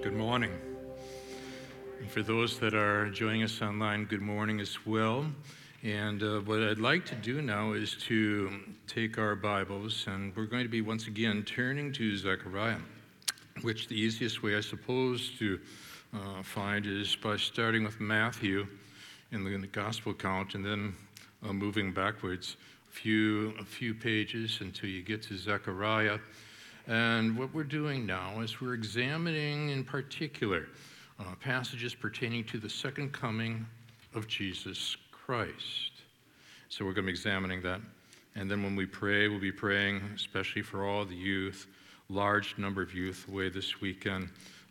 Good 0.00 0.14
morning. 0.14 0.50
And 2.00 2.10
for 2.10 2.22
those 2.22 2.58
that 2.58 2.74
are 2.74 3.08
joining 3.10 3.44
us 3.44 3.62
online, 3.62 4.06
good 4.06 4.20
morning 4.20 4.58
as 4.58 4.84
well. 4.84 5.26
And 5.84 6.20
uh, 6.22 6.40
what 6.40 6.60
I'd 6.60 6.78
like 6.78 7.04
to 7.06 7.14
do 7.14 7.40
now 7.40 7.74
is 7.74 7.94
to 8.08 8.50
take 8.88 9.16
our 9.16 9.36
Bibles, 9.36 10.06
and 10.08 10.34
we're 10.34 10.46
going 10.46 10.64
to 10.64 10.68
be 10.68 10.80
once 10.80 11.06
again 11.06 11.44
turning 11.44 11.92
to 11.92 12.16
Zechariah, 12.16 12.78
which 13.60 13.86
the 13.86 13.94
easiest 13.94 14.42
way, 14.42 14.56
I 14.56 14.60
suppose, 14.60 15.30
to 15.38 15.60
uh, 16.14 16.42
find 16.42 16.84
is 16.84 17.14
by 17.14 17.36
starting 17.36 17.84
with 17.84 18.00
Matthew 18.00 18.66
in 19.30 19.44
the, 19.44 19.50
in 19.50 19.60
the 19.60 19.68
Gospel 19.68 20.12
account 20.12 20.56
and 20.56 20.64
then 20.64 20.94
uh, 21.46 21.52
moving 21.52 21.92
backwards 21.92 22.56
a 22.90 22.92
few, 22.92 23.54
a 23.60 23.64
few 23.64 23.94
pages 23.94 24.58
until 24.62 24.88
you 24.88 25.02
get 25.02 25.22
to 25.24 25.36
Zechariah. 25.36 26.18
And 26.88 27.38
what 27.38 27.54
we're 27.54 27.62
doing 27.62 28.04
now 28.06 28.40
is 28.40 28.60
we're 28.60 28.74
examining, 28.74 29.70
in 29.70 29.84
particular, 29.84 30.66
uh, 31.20 31.34
passages 31.40 31.94
pertaining 31.94 32.44
to 32.44 32.58
the 32.58 32.68
second 32.68 33.12
coming 33.12 33.64
of 34.14 34.26
Jesus 34.26 34.96
Christ. 35.12 35.92
So 36.68 36.84
we're 36.84 36.92
going 36.92 37.04
to 37.04 37.12
be 37.12 37.12
examining 37.12 37.62
that. 37.62 37.80
And 38.34 38.50
then 38.50 38.62
when 38.62 38.74
we 38.74 38.86
pray, 38.86 39.28
we'll 39.28 39.38
be 39.38 39.52
praying 39.52 40.02
especially 40.16 40.62
for 40.62 40.84
all 40.84 41.04
the 41.04 41.14
youth, 41.14 41.66
large 42.08 42.58
number 42.58 42.82
of 42.82 42.94
youth 42.94 43.26
away 43.28 43.48
this 43.48 43.80
weekend 43.80 44.30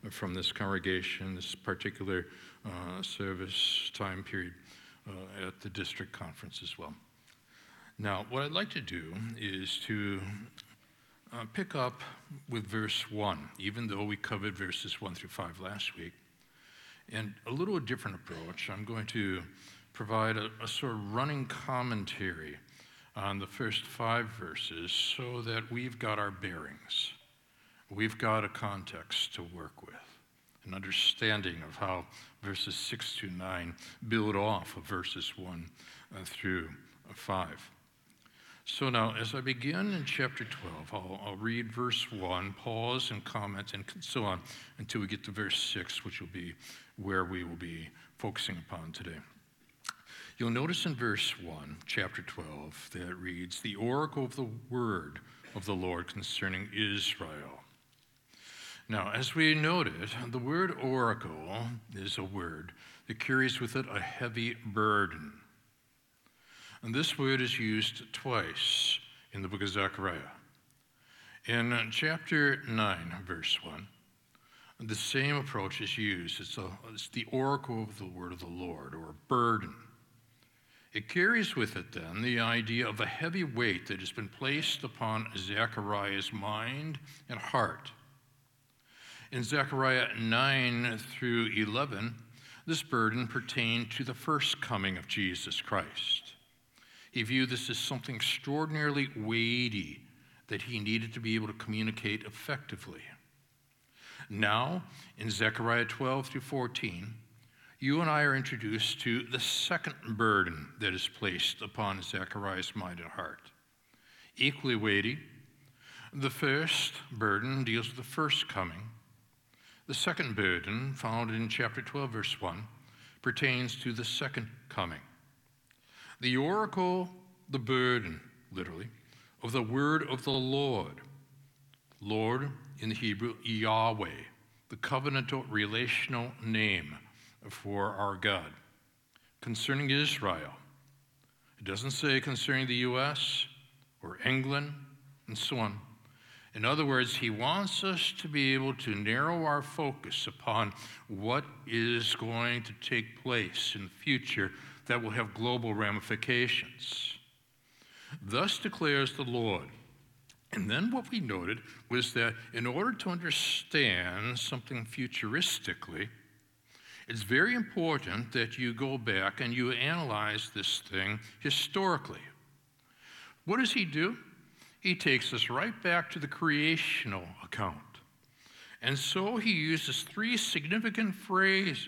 from 0.09 0.33
this 0.33 0.51
congregation, 0.51 1.35
this 1.35 1.55
particular 1.55 2.27
uh, 2.65 3.01
service 3.01 3.91
time 3.93 4.23
period 4.23 4.53
uh, 5.07 5.47
at 5.47 5.61
the 5.61 5.69
district 5.69 6.11
conference 6.11 6.59
as 6.63 6.77
well. 6.77 6.93
Now, 7.97 8.25
what 8.29 8.43
I'd 8.43 8.51
like 8.51 8.71
to 8.71 8.81
do 8.81 9.13
is 9.39 9.79
to 9.85 10.19
uh, 11.33 11.45
pick 11.53 11.75
up 11.75 12.01
with 12.49 12.65
verse 12.67 13.09
1, 13.09 13.49
even 13.59 13.87
though 13.87 14.03
we 14.03 14.15
covered 14.15 14.55
verses 14.55 15.01
1 15.01 15.15
through 15.15 15.29
5 15.29 15.59
last 15.59 15.97
week. 15.97 16.13
And 17.11 17.33
a 17.47 17.51
little 17.51 17.79
different 17.79 18.17
approach. 18.17 18.69
I'm 18.69 18.85
going 18.85 19.05
to 19.07 19.41
provide 19.93 20.37
a, 20.37 20.49
a 20.61 20.67
sort 20.67 20.93
of 20.93 21.13
running 21.13 21.45
commentary 21.45 22.57
on 23.15 23.39
the 23.39 23.47
first 23.47 23.83
five 23.83 24.27
verses 24.27 24.91
so 24.91 25.41
that 25.41 25.69
we've 25.71 25.99
got 25.99 26.19
our 26.19 26.31
bearings. 26.31 27.11
We've 27.89 28.17
got 28.17 28.45
a 28.45 28.49
context 28.49 29.35
to 29.35 29.43
work 29.43 29.81
with, 29.85 29.95
an 30.65 30.73
understanding 30.73 31.57
of 31.67 31.75
how 31.75 32.05
verses 32.41 32.75
6 32.75 33.17
to 33.17 33.29
9 33.29 33.75
build 34.07 34.35
off 34.37 34.77
of 34.77 34.83
verses 34.83 35.33
1 35.37 35.69
uh, 36.15 36.19
through 36.23 36.69
5. 37.13 37.71
So 38.73 38.89
now, 38.89 39.13
as 39.19 39.35
I 39.35 39.41
begin 39.41 39.93
in 39.93 40.05
chapter 40.05 40.45
12, 40.45 40.93
I'll, 40.93 41.19
I'll, 41.25 41.35
read 41.35 41.73
verse 41.73 42.09
1, 42.09 42.53
pause 42.53 43.11
and 43.11 43.21
comment, 43.25 43.73
and 43.73 43.83
so 43.99 44.23
on 44.23 44.39
until 44.77 45.01
we 45.01 45.07
get 45.07 45.25
to 45.25 45.31
verse 45.31 45.61
6, 45.61 46.05
which 46.05 46.21
will 46.21 46.29
be 46.31 46.53
where 46.95 47.25
we 47.25 47.43
will 47.43 47.57
be 47.57 47.89
focusing 48.17 48.55
upon 48.65 48.93
today. 48.93 49.17
You'll 50.37 50.51
notice 50.51 50.85
in 50.85 50.95
verse 50.95 51.33
1, 51.43 51.79
chapter 51.85 52.21
12, 52.21 52.91
that 52.93 53.09
it 53.09 53.17
reads, 53.17 53.59
The 53.59 53.75
oracle 53.75 54.23
of 54.23 54.37
the 54.37 54.47
word 54.69 55.19
of 55.53 55.65
the 55.65 55.75
Lord 55.75 56.07
concerning 56.07 56.69
Israel. 56.73 57.59
Now, 58.87 59.11
as 59.13 59.35
we 59.35 59.53
noted, 59.53 60.11
the 60.29 60.39
word 60.39 60.77
oracle 60.81 61.67
is 61.93 62.17
a 62.17 62.23
word 62.23 62.71
that 63.07 63.19
carries 63.19 63.59
with 63.59 63.75
it 63.75 63.85
a 63.93 63.99
heavy 63.99 64.55
burden. 64.65 65.40
And 66.83 66.95
this 66.95 67.17
word 67.17 67.41
is 67.41 67.59
used 67.59 68.11
twice 68.11 68.97
in 69.33 69.43
the 69.43 69.47
book 69.47 69.61
of 69.61 69.69
Zechariah. 69.69 70.19
In 71.45 71.89
chapter 71.91 72.61
9, 72.67 73.23
verse 73.25 73.59
1, 73.63 73.87
the 74.79 74.95
same 74.95 75.35
approach 75.35 75.79
is 75.79 75.95
used. 75.95 76.41
It's, 76.41 76.57
a, 76.57 76.71
it's 76.91 77.07
the 77.09 77.27
oracle 77.31 77.83
of 77.83 77.99
the 77.99 78.07
word 78.07 78.33
of 78.33 78.39
the 78.39 78.47
Lord, 78.47 78.95
or 78.95 79.13
burden. 79.27 79.75
It 80.91 81.07
carries 81.07 81.55
with 81.55 81.75
it 81.75 81.91
then 81.91 82.23
the 82.23 82.39
idea 82.39 82.87
of 82.87 82.99
a 82.99 83.05
heavy 83.05 83.43
weight 83.43 83.87
that 83.87 83.99
has 83.99 84.11
been 84.11 84.27
placed 84.27 84.83
upon 84.83 85.27
Zechariah's 85.37 86.33
mind 86.33 86.99
and 87.29 87.37
heart. 87.37 87.91
In 89.31 89.43
Zechariah 89.43 90.07
9 90.19 90.97
through 90.97 91.51
11, 91.55 92.15
this 92.65 92.81
burden 92.81 93.27
pertained 93.27 93.91
to 93.91 94.03
the 94.03 94.13
first 94.15 94.61
coming 94.61 94.97
of 94.97 95.07
Jesus 95.07 95.61
Christ. 95.61 96.30
He 97.11 97.23
viewed 97.23 97.49
this 97.49 97.69
as 97.69 97.77
something 97.77 98.15
extraordinarily 98.15 99.09
weighty 99.15 100.01
that 100.47 100.61
he 100.61 100.79
needed 100.79 101.13
to 101.13 101.19
be 101.19 101.35
able 101.35 101.47
to 101.47 101.53
communicate 101.53 102.23
effectively. 102.23 103.01
Now, 104.29 104.83
in 105.17 105.29
Zechariah 105.29 105.85
12 105.85 106.27
through 106.27 106.41
14, 106.41 107.13
you 107.79 107.99
and 107.99 108.09
I 108.09 108.21
are 108.21 108.35
introduced 108.35 109.01
to 109.01 109.23
the 109.23 109.39
second 109.39 109.95
burden 110.15 110.69
that 110.79 110.93
is 110.93 111.07
placed 111.07 111.61
upon 111.61 112.01
Zechariah's 112.01 112.75
mind 112.75 112.99
and 112.99 113.09
heart. 113.09 113.51
Equally 114.37 114.75
weighty, 114.75 115.19
the 116.13 116.29
first 116.29 116.93
burden 117.11 117.63
deals 117.63 117.87
with 117.87 117.97
the 117.97 118.03
first 118.03 118.47
coming. 118.47 118.83
The 119.87 119.93
second 119.93 120.35
burden, 120.35 120.93
found 120.93 121.31
in 121.31 121.49
chapter 121.49 121.81
12, 121.81 122.09
verse 122.09 122.39
1, 122.39 122.63
pertains 123.21 123.75
to 123.81 123.91
the 123.91 124.05
second 124.05 124.47
coming. 124.69 125.01
The 126.21 126.37
oracle, 126.37 127.09
the 127.49 127.57
burden, 127.57 128.21
literally, 128.53 128.87
of 129.41 129.51
the 129.51 129.63
word 129.63 130.07
of 130.07 130.23
the 130.23 130.29
Lord. 130.29 131.01
Lord 131.99 132.51
in 132.79 132.89
the 132.89 132.95
Hebrew, 132.95 133.35
Yahweh, 133.43 134.09
the 134.69 134.75
covenantal 134.75 135.43
relational 135.49 136.31
name 136.43 136.95
for 137.49 137.95
our 137.95 138.15
God. 138.15 138.53
Concerning 139.41 139.89
Israel, 139.89 140.53
it 141.57 141.65
doesn't 141.65 141.91
say 141.91 142.21
concerning 142.21 142.67
the 142.67 142.75
U.S. 142.75 143.47
or 144.03 144.19
England 144.23 144.73
and 145.27 145.35
so 145.35 145.57
on. 145.57 145.79
In 146.53 146.65
other 146.65 146.85
words, 146.85 147.15
he 147.15 147.31
wants 147.31 147.83
us 147.83 148.13
to 148.19 148.27
be 148.27 148.53
able 148.53 148.75
to 148.75 148.93
narrow 148.93 149.43
our 149.45 149.63
focus 149.63 150.27
upon 150.27 150.73
what 151.07 151.45
is 151.65 152.13
going 152.15 152.61
to 152.63 152.73
take 152.81 153.23
place 153.23 153.73
in 153.73 153.83
the 153.85 153.89
future 153.89 154.51
that 154.91 155.01
will 155.01 155.09
have 155.09 155.33
global 155.33 155.73
ramifications. 155.73 157.13
Thus 158.21 158.57
declares 158.57 159.13
the 159.13 159.23
Lord. 159.23 159.69
And 160.51 160.69
then 160.69 160.91
what 160.91 161.09
we 161.09 161.21
noted 161.21 161.59
was 161.89 162.13
that 162.13 162.33
in 162.53 162.67
order 162.67 162.91
to 162.91 163.09
understand 163.09 164.37
something 164.37 164.85
futuristically, 164.85 166.09
it's 167.07 167.21
very 167.21 167.55
important 167.55 168.33
that 168.33 168.57
you 168.57 168.73
go 168.73 168.97
back 168.97 169.39
and 169.39 169.53
you 169.53 169.71
analyze 169.71 170.51
this 170.53 170.79
thing 170.79 171.21
historically. 171.39 172.19
What 173.45 173.59
does 173.61 173.71
he 173.71 173.85
do? 173.85 174.17
He 174.81 174.93
takes 174.93 175.31
us 175.33 175.49
right 175.49 175.81
back 175.81 176.11
to 176.11 176.19
the 176.19 176.27
creational 176.27 177.23
account. 177.45 177.90
And 178.83 178.97
so 178.97 179.37
he 179.37 179.51
uses 179.51 180.01
three 180.01 180.37
significant 180.37 181.13
phrases 181.13 181.87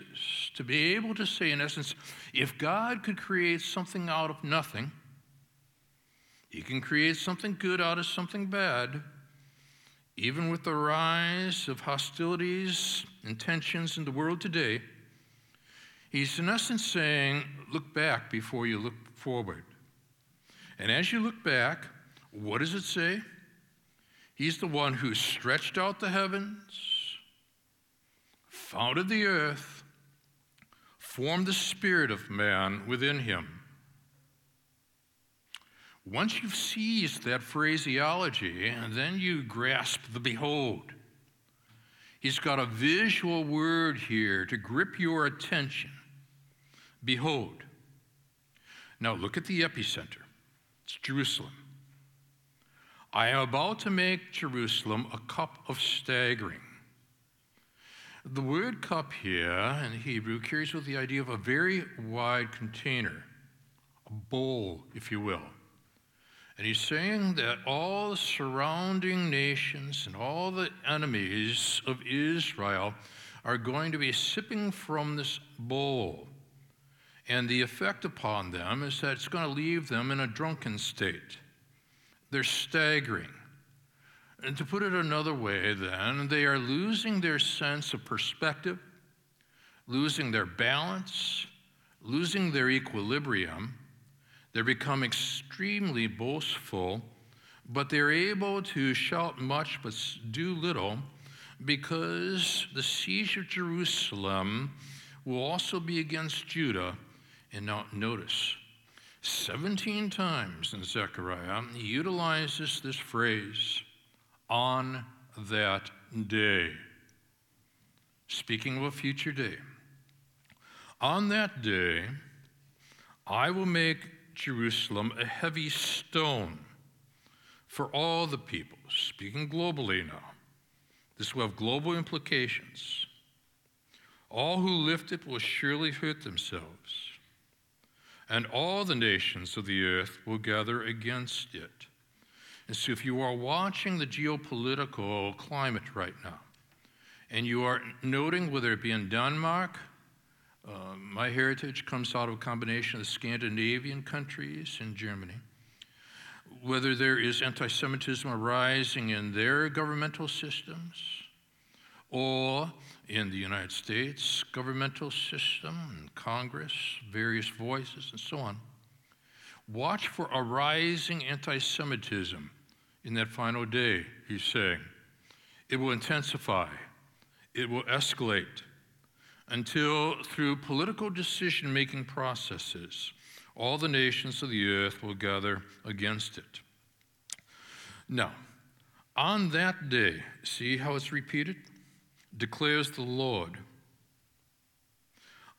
to 0.54 0.62
be 0.62 0.94
able 0.94 1.14
to 1.16 1.26
say, 1.26 1.50
in 1.50 1.60
essence, 1.60 1.94
if 2.32 2.56
God 2.56 3.02
could 3.02 3.16
create 3.16 3.62
something 3.62 4.08
out 4.08 4.30
of 4.30 4.44
nothing, 4.44 4.92
he 6.48 6.62
can 6.62 6.80
create 6.80 7.16
something 7.16 7.56
good 7.58 7.80
out 7.80 7.98
of 7.98 8.06
something 8.06 8.46
bad. 8.46 9.02
Even 10.16 10.50
with 10.50 10.62
the 10.62 10.74
rise 10.74 11.66
of 11.66 11.80
hostilities 11.80 13.04
and 13.24 13.40
tensions 13.40 13.98
in 13.98 14.04
the 14.04 14.12
world 14.12 14.40
today, 14.40 14.80
he's 16.10 16.38
in 16.38 16.48
essence 16.48 16.86
saying, 16.86 17.42
look 17.72 17.92
back 17.92 18.30
before 18.30 18.68
you 18.68 18.78
look 18.78 18.94
forward. 19.14 19.64
And 20.78 20.92
as 20.92 21.12
you 21.12 21.18
look 21.18 21.42
back, 21.42 21.88
what 22.30 22.58
does 22.58 22.74
it 22.74 22.82
say? 22.82 23.20
He's 24.34 24.58
the 24.58 24.66
one 24.66 24.94
who 24.94 25.14
stretched 25.14 25.78
out 25.78 26.00
the 26.00 26.08
heavens, 26.08 27.18
founded 28.48 29.08
the 29.08 29.26
earth, 29.26 29.84
formed 30.98 31.46
the 31.46 31.52
spirit 31.52 32.10
of 32.10 32.30
man 32.30 32.86
within 32.88 33.20
him. 33.20 33.60
Once 36.04 36.42
you've 36.42 36.54
seized 36.54 37.22
that 37.22 37.42
phraseology, 37.42 38.68
and 38.68 38.92
then 38.92 39.18
you 39.18 39.42
grasp 39.42 40.00
the 40.12 40.20
behold. 40.20 40.92
He's 42.20 42.38
got 42.38 42.58
a 42.58 42.66
visual 42.66 43.44
word 43.44 43.96
here 43.96 44.44
to 44.46 44.56
grip 44.56 44.98
your 44.98 45.26
attention. 45.26 45.92
Behold. 47.04 47.62
Now 48.98 49.14
look 49.14 49.36
at 49.36 49.44
the 49.44 49.62
epicenter. 49.62 50.22
It's 50.84 50.98
Jerusalem. 51.02 51.52
I 53.14 53.28
am 53.28 53.38
about 53.38 53.78
to 53.80 53.90
make 53.90 54.32
Jerusalem 54.32 55.06
a 55.12 55.18
cup 55.32 55.60
of 55.68 55.80
staggering. 55.80 56.58
The 58.24 58.42
word 58.42 58.82
cup 58.82 59.12
here 59.12 59.78
in 59.84 59.92
Hebrew 59.92 60.40
carries 60.40 60.74
with 60.74 60.84
the 60.84 60.96
idea 60.96 61.20
of 61.20 61.28
a 61.28 61.36
very 61.36 61.84
wide 62.08 62.50
container, 62.50 63.22
a 64.08 64.12
bowl, 64.12 64.82
if 64.96 65.12
you 65.12 65.20
will. 65.20 65.42
And 66.58 66.66
he's 66.66 66.80
saying 66.80 67.36
that 67.36 67.58
all 67.68 68.10
the 68.10 68.16
surrounding 68.16 69.30
nations 69.30 70.08
and 70.08 70.16
all 70.16 70.50
the 70.50 70.70
enemies 70.84 71.82
of 71.86 71.98
Israel 72.04 72.94
are 73.44 73.58
going 73.58 73.92
to 73.92 73.98
be 73.98 74.10
sipping 74.10 74.72
from 74.72 75.14
this 75.14 75.38
bowl. 75.60 76.26
And 77.28 77.48
the 77.48 77.62
effect 77.62 78.04
upon 78.04 78.50
them 78.50 78.82
is 78.82 79.00
that 79.02 79.12
it's 79.12 79.28
going 79.28 79.44
to 79.44 79.50
leave 79.50 79.88
them 79.88 80.10
in 80.10 80.18
a 80.18 80.26
drunken 80.26 80.78
state. 80.78 81.38
They're 82.34 82.42
staggering. 82.42 83.30
And 84.42 84.58
to 84.58 84.64
put 84.64 84.82
it 84.82 84.92
another 84.92 85.32
way, 85.32 85.72
then, 85.72 86.26
they 86.26 86.46
are 86.46 86.58
losing 86.58 87.20
their 87.20 87.38
sense 87.38 87.94
of 87.94 88.04
perspective, 88.04 88.80
losing 89.86 90.32
their 90.32 90.44
balance, 90.44 91.46
losing 92.02 92.50
their 92.50 92.70
equilibrium. 92.70 93.78
They 94.52 94.62
become 94.62 95.04
extremely 95.04 96.08
boastful, 96.08 97.02
but 97.68 97.88
they're 97.88 98.10
able 98.10 98.62
to 98.62 98.94
shout 98.94 99.40
much 99.40 99.78
but 99.80 99.94
do 100.32 100.56
little 100.56 100.98
because 101.64 102.66
the 102.74 102.82
siege 102.82 103.36
of 103.36 103.46
Jerusalem 103.46 104.72
will 105.24 105.40
also 105.40 105.78
be 105.78 106.00
against 106.00 106.48
Judah. 106.48 106.98
And 107.52 107.64
not 107.64 107.94
notice, 107.94 108.56
17 109.26 110.10
times 110.10 110.74
in 110.74 110.84
Zechariah, 110.84 111.62
he 111.74 111.86
utilizes 111.86 112.80
this 112.82 112.96
phrase 112.96 113.82
on 114.50 115.04
that 115.48 115.90
day. 116.28 116.72
Speaking 118.28 118.76
of 118.76 118.84
a 118.84 118.90
future 118.90 119.32
day. 119.32 119.56
On 121.00 121.28
that 121.30 121.62
day, 121.62 122.04
I 123.26 123.50
will 123.50 123.66
make 123.66 123.98
Jerusalem 124.34 125.12
a 125.18 125.24
heavy 125.24 125.70
stone 125.70 126.58
for 127.66 127.86
all 127.86 128.26
the 128.26 128.38
people. 128.38 128.78
Speaking 128.90 129.48
globally 129.48 130.06
now. 130.06 130.32
This 131.16 131.34
will 131.34 131.46
have 131.46 131.56
global 131.56 131.96
implications. 131.96 133.06
All 134.28 134.58
who 134.58 134.68
lift 134.68 135.12
it 135.12 135.26
will 135.26 135.38
surely 135.38 135.92
hurt 135.92 136.24
themselves, 136.24 137.03
and 138.28 138.46
all 138.46 138.84
the 138.84 138.94
nations 138.94 139.56
of 139.56 139.66
the 139.66 139.84
earth 139.84 140.18
will 140.26 140.38
gather 140.38 140.82
against 140.82 141.54
it. 141.54 141.70
And 142.66 142.76
so, 142.76 142.92
if 142.92 143.04
you 143.04 143.20
are 143.20 143.34
watching 143.34 143.98
the 143.98 144.06
geopolitical 144.06 145.36
climate 145.36 145.94
right 145.94 146.14
now, 146.24 146.40
and 147.30 147.46
you 147.46 147.62
are 147.64 147.82
noting 148.02 148.50
whether 148.50 148.72
it 148.72 148.82
be 148.82 148.90
in 148.90 149.08
Denmark, 149.08 149.78
uh, 150.66 150.94
my 150.96 151.28
heritage 151.28 151.84
comes 151.84 152.14
out 152.14 152.28
of 152.28 152.36
a 152.36 152.38
combination 152.38 153.00
of 153.00 153.06
Scandinavian 153.06 154.02
countries 154.02 154.78
and 154.80 154.96
Germany, 154.96 155.34
whether 156.62 156.94
there 156.94 157.18
is 157.18 157.42
anti 157.42 157.66
Semitism 157.66 158.30
arising 158.30 159.10
in 159.10 159.34
their 159.34 159.68
governmental 159.68 160.26
systems 160.26 161.23
or 162.14 162.72
in 163.08 163.28
the 163.28 163.36
United 163.36 163.72
States 163.72 164.44
governmental 164.52 165.10
system, 165.10 165.76
and 165.98 166.14
Congress, 166.14 166.72
various 167.12 167.48
voices, 167.48 168.08
and 168.12 168.20
so 168.20 168.38
on. 168.38 168.56
Watch 169.72 170.08
for 170.08 170.28
a 170.32 170.40
rising 170.40 171.24
anti 171.24 171.58
Semitism 171.58 172.50
in 173.04 173.14
that 173.14 173.28
final 173.28 173.66
day, 173.66 174.06
he's 174.28 174.44
saying. 174.44 174.80
It 175.68 175.76
will 175.76 175.90
intensify, 175.90 176.68
it 177.52 177.68
will 177.68 177.82
escalate 177.84 178.62
until, 179.48 180.14
through 180.22 180.56
political 180.56 181.10
decision 181.10 181.72
making 181.72 182.04
processes, 182.04 183.12
all 183.56 183.76
the 183.76 183.88
nations 183.88 184.42
of 184.42 184.50
the 184.50 184.68
earth 184.72 185.02
will 185.02 185.14
gather 185.14 185.62
against 185.84 186.38
it. 186.38 186.60
Now, 188.08 188.32
on 189.16 189.50
that 189.50 189.88
day, 189.88 190.22
see 190.44 190.76
how 190.76 190.94
it's 190.94 191.10
repeated? 191.10 191.56
Declares 192.36 192.90
the 192.90 193.02
Lord, 193.02 193.58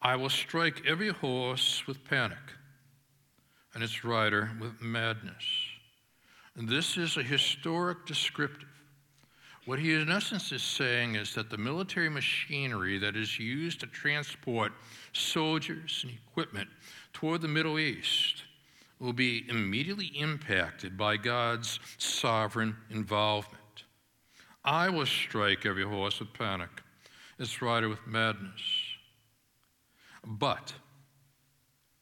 I 0.02 0.16
will 0.16 0.30
strike 0.30 0.86
every 0.86 1.10
horse 1.10 1.88
with 1.88 2.04
panic 2.04 2.38
and 3.74 3.84
its 3.84 4.04
rider 4.04 4.52
with 4.60 4.82
madness. 4.82 5.46
And 6.56 6.68
this 6.68 6.98
is 6.98 7.18
a 7.18 7.24
historic 7.24 8.06
descriptive. 8.06 8.70
What 9.66 9.80
he, 9.80 9.94
in 9.94 10.12
essence, 10.12 10.52
is 10.52 10.62
saying 10.62 11.16
is 11.16 11.34
that 11.34 11.50
the 11.50 11.58
military 11.58 12.10
machinery 12.10 13.00
that 13.00 13.16
is 13.16 13.40
used 13.40 13.80
to 13.80 13.88
transport 13.88 14.72
soldiers 15.12 16.02
and 16.04 16.14
equipment 16.14 16.70
toward 17.14 17.42
the 17.42 17.48
Middle 17.48 17.80
East 17.80 18.44
will 19.00 19.14
be 19.14 19.46
immediately 19.50 20.12
impacted 20.16 20.98
by 20.98 21.18
God's 21.18 21.80
sovereign 21.98 22.76
involvement. 22.92 23.65
I 24.66 24.90
will 24.90 25.06
strike 25.06 25.66
every 25.66 25.84
horse 25.84 26.20
with 26.20 26.34
panic, 26.34 26.70
its 27.38 27.62
rider 27.62 27.88
with 27.88 28.08
madness. 28.08 28.62
But, 30.26 30.74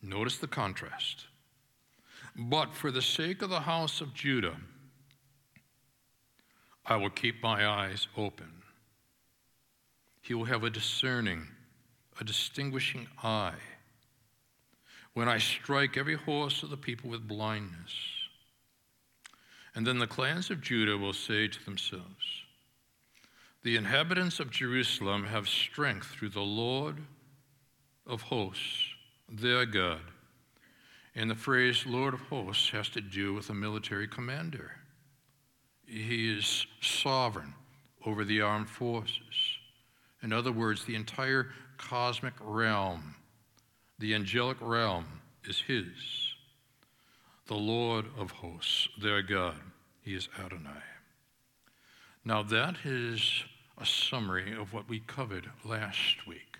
notice 0.01 0.37
the 0.37 0.47
contrast. 0.47 1.25
But 2.37 2.73
for 2.73 2.89
the 2.89 3.01
sake 3.01 3.41
of 3.41 3.49
the 3.49 3.59
house 3.59 3.99
of 3.99 4.13
Judah, 4.13 4.55
I 6.85 6.95
will 6.95 7.09
keep 7.09 7.43
my 7.43 7.67
eyes 7.67 8.07
open. 8.15 8.51
He 10.21 10.33
will 10.33 10.45
have 10.45 10.63
a 10.63 10.69
discerning, 10.69 11.49
a 12.19 12.23
distinguishing 12.23 13.07
eye 13.21 13.59
when 15.13 15.27
I 15.27 15.37
strike 15.37 15.97
every 15.97 16.15
horse 16.15 16.63
of 16.63 16.69
the 16.69 16.77
people 16.77 17.09
with 17.09 17.27
blindness. 17.27 17.93
And 19.75 19.85
then 19.85 19.99
the 19.99 20.07
clans 20.07 20.49
of 20.49 20.61
Judah 20.61 20.97
will 20.97 21.13
say 21.13 21.47
to 21.47 21.65
themselves, 21.65 22.42
The 23.63 23.77
inhabitants 23.77 24.41
of 24.41 24.51
Jerusalem 24.51 25.23
have 25.25 25.47
strength 25.47 26.07
through 26.07 26.29
the 26.29 26.41
Lord 26.41 26.97
of 28.05 28.21
hosts, 28.23 28.89
their 29.29 29.65
God. 29.65 30.01
And 31.15 31.29
the 31.29 31.35
phrase 31.35 31.85
Lord 31.85 32.13
of 32.13 32.19
hosts 32.21 32.69
has 32.71 32.89
to 32.89 32.99
do 32.99 33.33
with 33.33 33.49
a 33.49 33.53
military 33.53 34.07
commander. 34.07 34.71
He 35.85 36.37
is 36.37 36.65
sovereign 36.81 37.53
over 38.05 38.25
the 38.25 38.41
armed 38.41 38.69
forces. 38.69 39.57
In 40.21 40.33
other 40.33 40.51
words, 40.51 40.83
the 40.83 40.95
entire 40.95 41.51
cosmic 41.77 42.33
realm, 42.41 43.15
the 43.97 44.13
angelic 44.13 44.57
realm, 44.59 45.05
is 45.45 45.61
His. 45.61 45.85
The 47.47 47.55
Lord 47.55 48.05
of 48.17 48.31
hosts, 48.31 48.89
their 49.01 49.21
God, 49.21 49.55
He 50.01 50.15
is 50.15 50.27
Adonai. 50.37 50.83
Now, 52.25 52.41
that 52.43 52.77
is 52.85 53.43
a 53.79 53.85
summary 53.85 54.55
of 54.55 54.73
what 54.73 54.87
we 54.87 54.99
covered 54.99 55.49
last 55.65 56.27
week. 56.27 56.57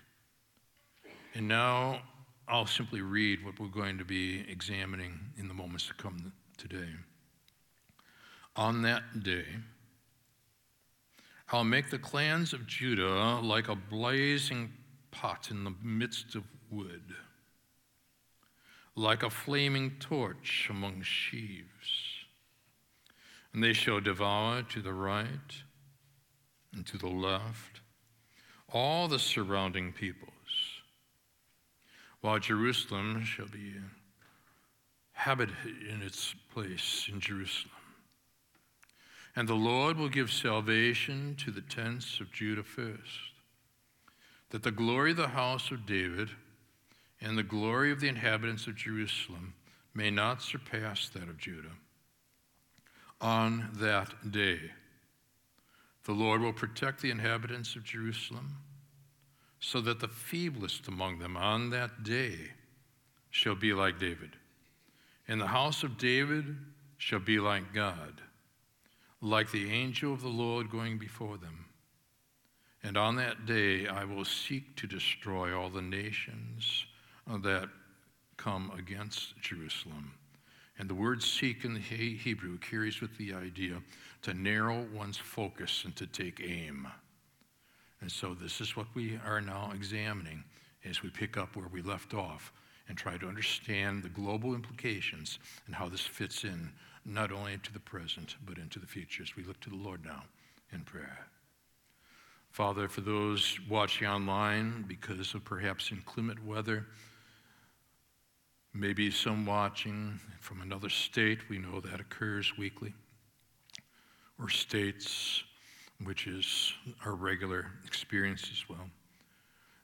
And 1.34 1.48
now 1.48 2.02
I'll 2.48 2.66
simply 2.66 3.00
read 3.00 3.44
what 3.44 3.58
we're 3.58 3.68
going 3.68 3.98
to 3.98 4.04
be 4.04 4.44
examining 4.48 5.18
in 5.38 5.48
the 5.48 5.54
moments 5.54 5.86
to 5.88 5.94
come 5.94 6.32
today. 6.56 6.90
On 8.56 8.82
that 8.82 9.22
day, 9.22 9.46
I'll 11.50 11.64
make 11.64 11.90
the 11.90 11.98
clans 11.98 12.52
of 12.52 12.66
Judah 12.66 13.40
like 13.42 13.68
a 13.68 13.74
blazing 13.74 14.72
pot 15.10 15.48
in 15.50 15.64
the 15.64 15.74
midst 15.82 16.34
of 16.34 16.44
wood, 16.70 17.14
like 18.96 19.22
a 19.22 19.30
flaming 19.30 19.92
torch 20.00 20.68
among 20.70 21.02
sheaves. 21.02 21.66
And 23.52 23.62
they 23.62 23.72
shall 23.72 24.00
devour 24.00 24.62
to 24.62 24.82
the 24.82 24.92
right 24.92 25.63
and 26.84 27.00
to 27.00 27.06
the 27.06 27.12
left 27.12 27.80
all 28.72 29.08
the 29.08 29.18
surrounding 29.18 29.92
peoples, 29.92 30.32
while 32.20 32.38
Jerusalem 32.38 33.24
shall 33.24 33.46
be 33.46 33.74
habited 35.12 35.56
in 35.88 36.02
its 36.02 36.34
place 36.52 37.08
in 37.12 37.20
Jerusalem. 37.20 37.70
And 39.36 39.48
the 39.48 39.54
Lord 39.54 39.96
will 39.96 40.08
give 40.08 40.32
salvation 40.32 41.36
to 41.44 41.50
the 41.50 41.60
tents 41.60 42.20
of 42.20 42.32
Judah 42.32 42.62
first, 42.62 43.32
that 44.50 44.62
the 44.62 44.70
glory 44.70 45.12
of 45.12 45.16
the 45.16 45.28
house 45.28 45.70
of 45.70 45.86
David 45.86 46.30
and 47.20 47.38
the 47.38 47.42
glory 47.42 47.92
of 47.92 48.00
the 48.00 48.08
inhabitants 48.08 48.66
of 48.66 48.76
Jerusalem 48.76 49.54
may 49.94 50.10
not 50.10 50.42
surpass 50.42 51.08
that 51.10 51.28
of 51.28 51.38
Judah. 51.38 51.68
On 53.20 53.70
that 53.74 54.32
day, 54.32 54.58
the 56.04 56.12
Lord 56.12 56.40
will 56.40 56.52
protect 56.52 57.00
the 57.02 57.10
inhabitants 57.10 57.76
of 57.76 57.84
Jerusalem, 57.84 58.56
so 59.60 59.80
that 59.80 60.00
the 60.00 60.08
feeblest 60.08 60.88
among 60.88 61.18
them 61.18 61.36
on 61.36 61.70
that 61.70 62.02
day 62.02 62.36
shall 63.30 63.54
be 63.54 63.72
like 63.72 63.98
David, 63.98 64.36
and 65.26 65.40
the 65.40 65.46
house 65.46 65.82
of 65.82 65.98
David 65.98 66.56
shall 66.98 67.20
be 67.20 67.38
like 67.38 67.72
God 67.72 68.20
like 69.24 69.50
the 69.50 69.70
angel 69.70 70.12
of 70.12 70.20
the 70.20 70.28
Lord 70.28 70.70
going 70.70 70.98
before 70.98 71.38
them. 71.38 71.64
And 72.82 72.98
on 72.98 73.16
that 73.16 73.46
day 73.46 73.88
I 73.88 74.04
will 74.04 74.26
seek 74.26 74.76
to 74.76 74.86
destroy 74.86 75.58
all 75.58 75.70
the 75.70 75.80
nations 75.80 76.84
that 77.26 77.70
come 78.36 78.70
against 78.78 79.40
Jerusalem. 79.40 80.12
And 80.78 80.90
the 80.90 80.94
word 80.94 81.22
seek 81.22 81.64
in 81.64 81.72
the 81.72 81.80
Hebrew 81.80 82.58
carries 82.58 83.00
with 83.00 83.16
the 83.16 83.32
idea 83.32 83.80
to 84.24 84.32
narrow 84.32 84.86
one's 84.94 85.18
focus 85.18 85.82
and 85.84 85.94
to 85.96 86.06
take 86.06 86.40
aim. 86.42 86.88
And 88.00 88.10
so 88.10 88.34
this 88.34 88.60
is 88.60 88.74
what 88.74 88.86
we 88.94 89.20
are 89.24 89.40
now 89.40 89.70
examining 89.74 90.44
as 90.84 91.02
we 91.02 91.10
pick 91.10 91.36
up 91.36 91.56
where 91.56 91.68
we 91.68 91.82
left 91.82 92.14
off 92.14 92.50
and 92.88 92.96
try 92.96 93.18
to 93.18 93.28
understand 93.28 94.02
the 94.02 94.08
global 94.08 94.54
implications 94.54 95.38
and 95.66 95.74
how 95.74 95.88
this 95.90 96.00
fits 96.00 96.44
in 96.44 96.72
not 97.04 97.32
only 97.32 97.52
into 97.52 97.70
the 97.72 97.80
present 97.80 98.36
but 98.46 98.56
into 98.56 98.78
the 98.78 98.86
future 98.86 99.22
as 99.22 99.36
we 99.36 99.44
look 99.44 99.60
to 99.60 99.70
the 99.70 99.76
Lord 99.76 100.04
now 100.04 100.22
in 100.72 100.80
prayer. 100.80 101.26
Father, 102.50 102.88
for 102.88 103.02
those 103.02 103.58
watching 103.68 104.06
online 104.06 104.86
because 104.88 105.34
of 105.34 105.44
perhaps 105.44 105.90
inclement 105.92 106.42
weather, 106.46 106.86
maybe 108.72 109.10
some 109.10 109.44
watching 109.44 110.18
from 110.40 110.62
another 110.62 110.88
state, 110.88 111.40
we 111.50 111.58
know 111.58 111.80
that 111.80 112.00
occurs 112.00 112.56
weekly, 112.56 112.94
or 114.38 114.48
states 114.48 115.42
which 116.02 116.26
is 116.26 116.72
our 117.04 117.14
regular 117.14 117.66
experience 117.86 118.48
as 118.52 118.68
well. 118.68 118.90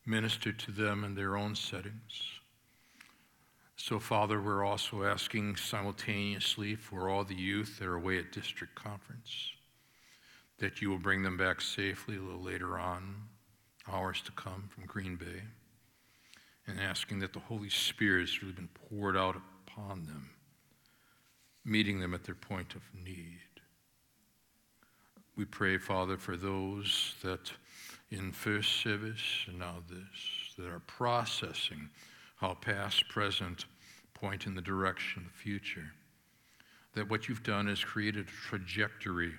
Minister 0.07 0.52
to 0.52 0.73
them 0.73 1.04
in 1.04 1.14
their 1.14 1.37
own 1.37 1.54
settings. 1.54 2.40
So, 3.76 3.99
Father, 3.99 4.40
we're 4.40 4.64
also 4.64 5.04
asking 5.04 5.57
simultaneously 5.57 6.75
for 6.75 7.09
all 7.09 7.25
the 7.25 7.35
youth 7.35 7.78
that 7.78 7.87
are 7.87 7.97
away 7.97 8.19
at 8.19 8.33
district 8.33 8.75
conference 8.75 9.52
that 10.59 10.83
you 10.83 10.90
will 10.90 10.99
bring 10.99 11.23
them 11.23 11.38
back 11.38 11.61
safely 11.62 12.16
a 12.16 12.21
little 12.21 12.42
later 12.42 12.78
on, 12.78 13.16
hours 13.90 14.21
to 14.21 14.33
come 14.33 14.69
from 14.69 14.85
Green 14.85 15.16
Bay, 15.16 15.42
and 16.66 16.78
asking 16.78 17.19
that 17.21 17.33
the 17.33 17.38
Holy 17.38 17.71
Spirit 17.71 18.28
has 18.28 18.42
really 18.42 18.52
been 18.52 18.69
poured 18.90 19.16
out 19.16 19.37
upon 19.66 20.04
them, 20.04 20.28
meeting 21.64 21.99
them 21.99 22.12
at 22.12 22.25
their 22.25 22.35
point 22.35 22.75
of 22.75 22.83
need. 22.95 23.38
We 25.40 25.47
pray, 25.47 25.78
Father, 25.78 26.18
for 26.18 26.37
those 26.37 27.14
that 27.23 27.50
in 28.11 28.30
first 28.30 28.82
service 28.82 29.47
and 29.47 29.59
now 29.59 29.76
this, 29.88 30.54
that 30.59 30.66
are 30.66 30.80
processing 30.80 31.88
how 32.37 32.59
past, 32.61 33.09
present 33.09 33.64
point 34.12 34.44
in 34.44 34.54
the 34.54 34.61
direction 34.61 35.23
of 35.23 35.32
the 35.32 35.38
future. 35.38 35.92
That 36.92 37.09
what 37.09 37.26
you've 37.26 37.42
done 37.42 37.68
is 37.68 37.82
created 37.82 38.28
a 38.28 38.49
trajectory, 38.50 39.32